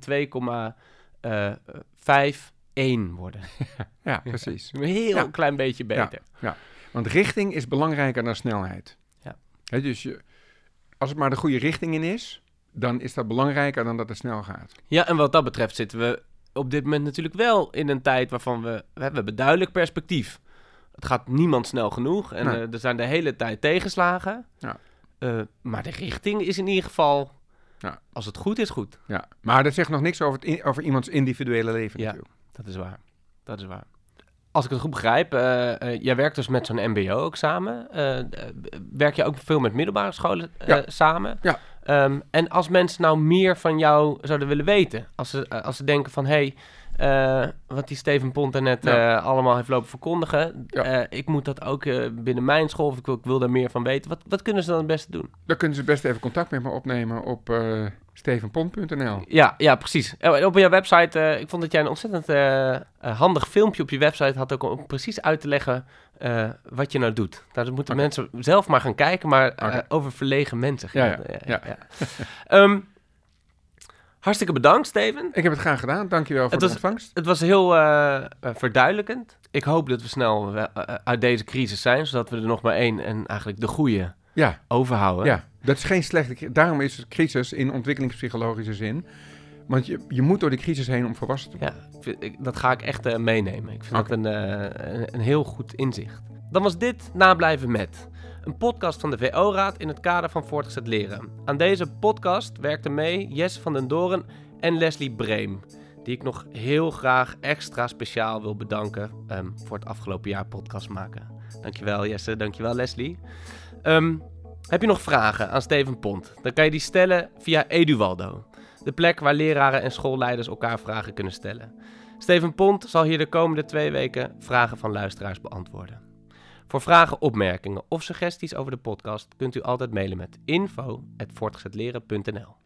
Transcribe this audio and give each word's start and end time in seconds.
2,51 3.09 3.15
worden? 3.15 3.41
ja, 4.03 4.19
precies. 4.23 4.69
Een 4.73 4.83
heel 4.83 5.15
Ja. 5.15 5.27
klein 5.31 5.55
beetje 5.55 5.85
beter. 5.85 6.21
Want 6.91 7.07
richting 7.07 7.53
is 7.53 7.67
belangrijker 7.67 8.23
dan 8.23 8.35
snelheid. 8.35 8.97
Ja. 9.23 9.37
Hè, 9.65 9.81
dus 9.81 10.03
je, 10.03 10.19
als 10.97 11.09
het 11.09 11.17
maar 11.19 11.29
de 11.29 11.35
goede 11.35 11.57
richting 11.57 11.93
in 11.93 12.03
is, 12.03 12.41
dan 12.71 13.01
is 13.01 13.13
dat 13.13 13.27
belangrijker 13.27 13.83
dan 13.83 13.97
dat 13.97 14.09
het 14.09 14.17
snel 14.17 14.43
gaat. 14.43 14.71
Ja, 14.87 15.07
en 15.07 15.15
wat 15.15 15.31
dat 15.31 15.43
betreft 15.43 15.75
zitten 15.75 15.99
we 15.99 16.21
op 16.53 16.71
dit 16.71 16.83
moment 16.83 17.03
natuurlijk 17.03 17.35
wel 17.35 17.69
in 17.69 17.89
een 17.89 18.01
tijd 18.01 18.29
waarvan 18.29 18.61
we... 18.61 18.83
We 18.93 19.03
hebben 19.03 19.35
duidelijk 19.35 19.71
perspectief. 19.71 20.39
Het 20.95 21.05
gaat 21.05 21.27
niemand 21.27 21.67
snel 21.67 21.89
genoeg 21.89 22.33
en 22.33 22.45
Nee. 22.45 22.55
eh, 22.55 22.73
er 22.73 22.79
zijn 22.79 22.97
de 22.97 23.03
hele 23.05 23.35
tijd 23.35 23.61
tegenslagen. 23.61 24.45
Ja. 24.57 24.77
Eh, 25.19 25.39
maar 25.61 25.83
de 25.83 25.89
richting 25.91 26.41
is 26.41 26.57
in 26.57 26.67
ieder 26.67 26.83
geval... 26.83 27.31
Ja. 27.79 27.99
Als 28.13 28.25
het 28.25 28.37
goed 28.37 28.59
is, 28.59 28.69
goed. 28.69 28.99
Ja. 29.07 29.25
Maar 29.41 29.63
dat 29.63 29.73
zegt 29.73 29.89
nog 29.89 30.01
niks 30.01 30.21
over, 30.21 30.39
het 30.39 30.47
in- 30.49 30.63
over 30.63 30.83
iemands 30.83 31.07
individuele 31.07 31.71
leven 31.71 31.99
Ja. 31.99 32.05
natuurlijk. 32.05 32.33
Dat 32.51 32.67
is 32.67 32.75
waar. 32.75 32.99
Dat 33.43 33.59
is 33.59 33.65
waar. 33.65 33.83
Als 34.51 34.65
ik 34.65 34.71
het 34.71 34.79
goed 34.79 34.89
begrijp, 34.89 35.33
eh, 35.33 35.81
eh, 35.81 36.01
jij 36.01 36.15
werkt 36.15 36.35
dus 36.35 36.47
met 36.47 36.65
zo'n 36.65 36.89
MBO 36.89 37.13
ook 37.13 37.35
samen. 37.35 37.87
Werk 38.93 39.15
je 39.15 39.23
ook 39.23 39.37
veel 39.37 39.59
met 39.59 39.73
middelbare 39.73 40.11
scholen 40.11 40.51
Ja. 40.65 40.83
samen? 40.85 41.39
Ja. 41.41 41.59
Ehm, 41.83 42.19
en 42.31 42.47
als 42.49 42.69
mensen 42.69 43.01
nou 43.01 43.17
meer 43.17 43.57
van 43.57 43.77
jou 43.79 44.17
zouden 44.21 44.47
willen 44.47 44.65
weten, 44.65 45.07
als 45.15 45.29
ze, 45.29 45.49
als 45.49 45.77
ze 45.77 45.83
denken 45.83 46.11
van 46.11 46.25
hé, 46.25 46.31
hey, 46.31 46.55
eh, 46.99 47.47
wat 47.67 47.87
die 47.87 47.97
Steven 47.97 48.31
Pont 48.31 48.59
net 48.59 48.83
Ja. 48.83 49.17
eh, 49.17 49.25
allemaal 49.25 49.55
heeft 49.55 49.67
lopen 49.69 49.89
verkondigen, 49.89 50.63
Ja. 50.67 50.83
eh, 50.83 51.17
ik 51.19 51.27
moet 51.27 51.45
dat 51.45 51.63
ook 51.63 51.83
binnen 52.23 52.45
mijn 52.45 52.69
school 52.69 52.87
of 52.87 52.97
ik 52.97 53.05
wil, 53.05 53.15
ik 53.15 53.23
wil 53.23 53.39
daar 53.39 53.49
meer 53.49 53.69
van 53.69 53.83
weten. 53.83 54.09
Wat, 54.09 54.19
wat 54.27 54.41
kunnen 54.41 54.63
ze 54.63 54.69
dan 54.69 54.77
het 54.77 54.87
beste 54.87 55.11
doen? 55.11 55.29
Dan 55.45 55.57
kunnen 55.57 55.77
ze 55.77 55.83
best 55.83 56.05
even 56.05 56.19
contact 56.19 56.51
met 56.51 56.63
me 56.63 56.69
opnemen 56.69 57.23
op 57.23 57.49
stevenpont.nl. 58.13 59.21
Ja, 59.27 59.53
ja, 59.57 59.75
precies. 59.75 60.15
Eh, 60.17 60.45
Op 60.45 60.55
jouw 60.57 60.69
website, 60.69 61.37
ik 61.39 61.49
vond 61.49 61.61
dat 61.61 61.71
jij 61.71 61.81
een 61.81 61.87
ontzettend 61.87 62.25
handig 62.99 63.47
filmpje 63.47 63.81
op 63.83 63.89
je 63.89 63.97
website 63.97 64.37
had, 64.37 64.53
ook 64.53 64.63
om 64.63 64.85
precies 64.87 65.21
uit 65.21 65.41
te 65.41 65.47
leggen 65.47 65.85
wat 66.69 66.91
je 66.91 66.99
nou 66.99 67.13
doet. 67.13 67.43
Nou, 67.53 67.65
dan 67.65 67.75
moeten 67.75 67.95
mensen 67.95 68.29
zelf 68.39 68.67
maar 68.67 68.81
gaan 68.81 68.95
kijken, 68.95 69.29
maar 69.29 69.83
over 69.87 70.11
verlegen 70.11 70.59
mensen. 70.59 70.89
Ja, 70.91 71.19
het, 71.21 71.43
ja. 71.45 71.61
Ehm, 72.47 72.79
hartstikke 74.19 74.53
bedankt, 74.53 74.87
Steven. 74.87 75.29
Ik 75.33 75.43
heb 75.43 75.51
het 75.51 75.61
graag 75.61 75.79
gedaan. 75.79 76.07
Dankjewel 76.07 76.43
voor 76.43 76.51
Het 76.51 76.59
de 76.59 76.65
was- 76.65 76.75
ontvangst. 76.75 77.11
Het 77.13 77.25
was 77.25 77.39
heel 77.39 77.75
eh, 77.75 78.15
eh, 78.15 78.25
verduidelijkend. 78.55 79.37
Ik 79.51 79.63
hoop 79.63 79.89
dat 79.89 80.01
we 80.01 80.07
snel 80.07 80.55
eh, 80.55 80.63
uit 81.03 81.21
deze 81.21 81.43
crisis 81.43 81.81
zijn, 81.81 82.07
zodat 82.07 82.29
we 82.29 82.35
er 82.35 82.41
nog 82.45 82.61
maar 82.61 82.75
één 82.75 82.99
en 82.99 83.25
eigenlijk 83.25 83.59
de 83.59 83.67
goede 83.67 84.13
Ja, 84.33 84.59
overhouden. 84.67 85.25
ja, 85.25 85.43
dat 85.63 85.77
is 85.77 85.83
geen 85.83 86.03
slechte... 86.03 86.51
Daarom 86.51 86.81
is 86.81 86.97
het 86.97 87.07
crisis 87.07 87.53
in 87.53 87.71
ontwikkelingspsychologische 87.71 88.73
zin. 88.73 89.05
Want 89.67 89.85
je, 89.85 89.99
je 90.07 90.21
moet 90.21 90.39
door 90.39 90.49
die 90.49 90.59
crisis 90.59 90.87
heen 90.87 91.05
om 91.05 91.15
volwassen 91.15 91.51
te 91.51 91.57
worden. 91.57 91.75
Ja, 92.01 92.13
ik 92.19 92.35
dat 92.39 92.57
ga 92.57 92.71
ik 92.71 92.81
echt 92.81 93.17
meenemen. 93.17 93.73
Ik 93.73 93.83
vind 93.83 93.95
dat 93.95 94.11
een, 94.11 94.23
een, 94.25 95.07
een 95.13 95.19
heel 95.19 95.43
goed 95.43 95.73
inzicht. 95.73 96.21
Dan 96.51 96.63
was 96.63 96.77
dit 96.77 97.09
Nablijven 97.13 97.71
Met. 97.71 98.07
Een 98.43 98.57
podcast 98.57 98.99
van 98.99 99.11
de 99.11 99.17
VO-raad 99.17 99.77
in 99.77 99.87
het 99.87 99.99
kader 99.99 100.29
van 100.29 100.45
voortgezet 100.45 100.87
leren. 100.87 101.29
Aan 101.45 101.57
deze 101.57 101.91
podcast 101.91 102.57
werkten 102.57 102.93
mee 102.93 103.27
Jesse 103.27 103.61
van 103.61 103.73
den 103.73 103.87
Doren 103.87 104.25
en 104.59 104.77
Leslie 104.77 105.11
Breem. 105.11 105.59
Die 106.03 106.15
ik 106.15 106.23
nog 106.23 106.45
heel 106.51 106.91
graag 106.91 107.35
extra 107.39 107.87
speciaal 107.87 108.41
wil 108.41 108.55
bedanken 108.55 109.11
ehm, 109.27 109.49
voor 109.55 109.77
het 109.77 109.87
afgelopen 109.87 110.29
jaar 110.29 110.45
podcast 110.45 110.89
maken. 110.89 111.27
Dankjewel 111.61 112.07
Jesse, 112.07 112.35
dankjewel 112.35 112.73
Leslie. 112.73 113.19
Ehm, 113.81 114.17
heb 114.67 114.81
je 114.81 114.87
nog 114.87 115.01
vragen 115.01 115.49
aan 115.49 115.61
Steven 115.61 115.99
Pont? 115.99 116.33
Dan 116.41 116.53
kan 116.53 116.65
je 116.65 116.71
die 116.71 116.79
stellen 116.79 117.29
via 117.37 117.67
Eduwaldo. 117.67 118.45
De 118.83 118.91
plek 118.91 119.19
waar 119.19 119.33
leraren 119.33 119.81
en 119.81 119.91
schoolleiders 119.91 120.47
elkaar 120.47 120.79
vragen 120.79 121.13
kunnen 121.13 121.33
stellen. 121.33 121.73
Steven 122.17 122.53
Pont 122.53 122.85
zal 122.89 123.03
hier 123.03 123.17
de 123.17 123.29
komende 123.29 123.65
twee 123.65 123.91
weken 123.91 124.35
vragen 124.39 124.77
van 124.77 124.91
luisteraars 124.91 125.41
beantwoorden. 125.41 126.08
Voor 126.69 126.81
vragen, 126.81 127.21
opmerkingen 127.21 127.83
of 127.87 128.03
suggesties 128.03 128.55
over 128.55 128.71
de 128.71 128.77
podcast 128.77 129.35
kunt 129.37 129.55
u 129.55 129.61
altijd 129.61 129.93
mailen 129.93 130.17
met 130.17 130.39
info.voortgezetleren.nl 130.45 132.58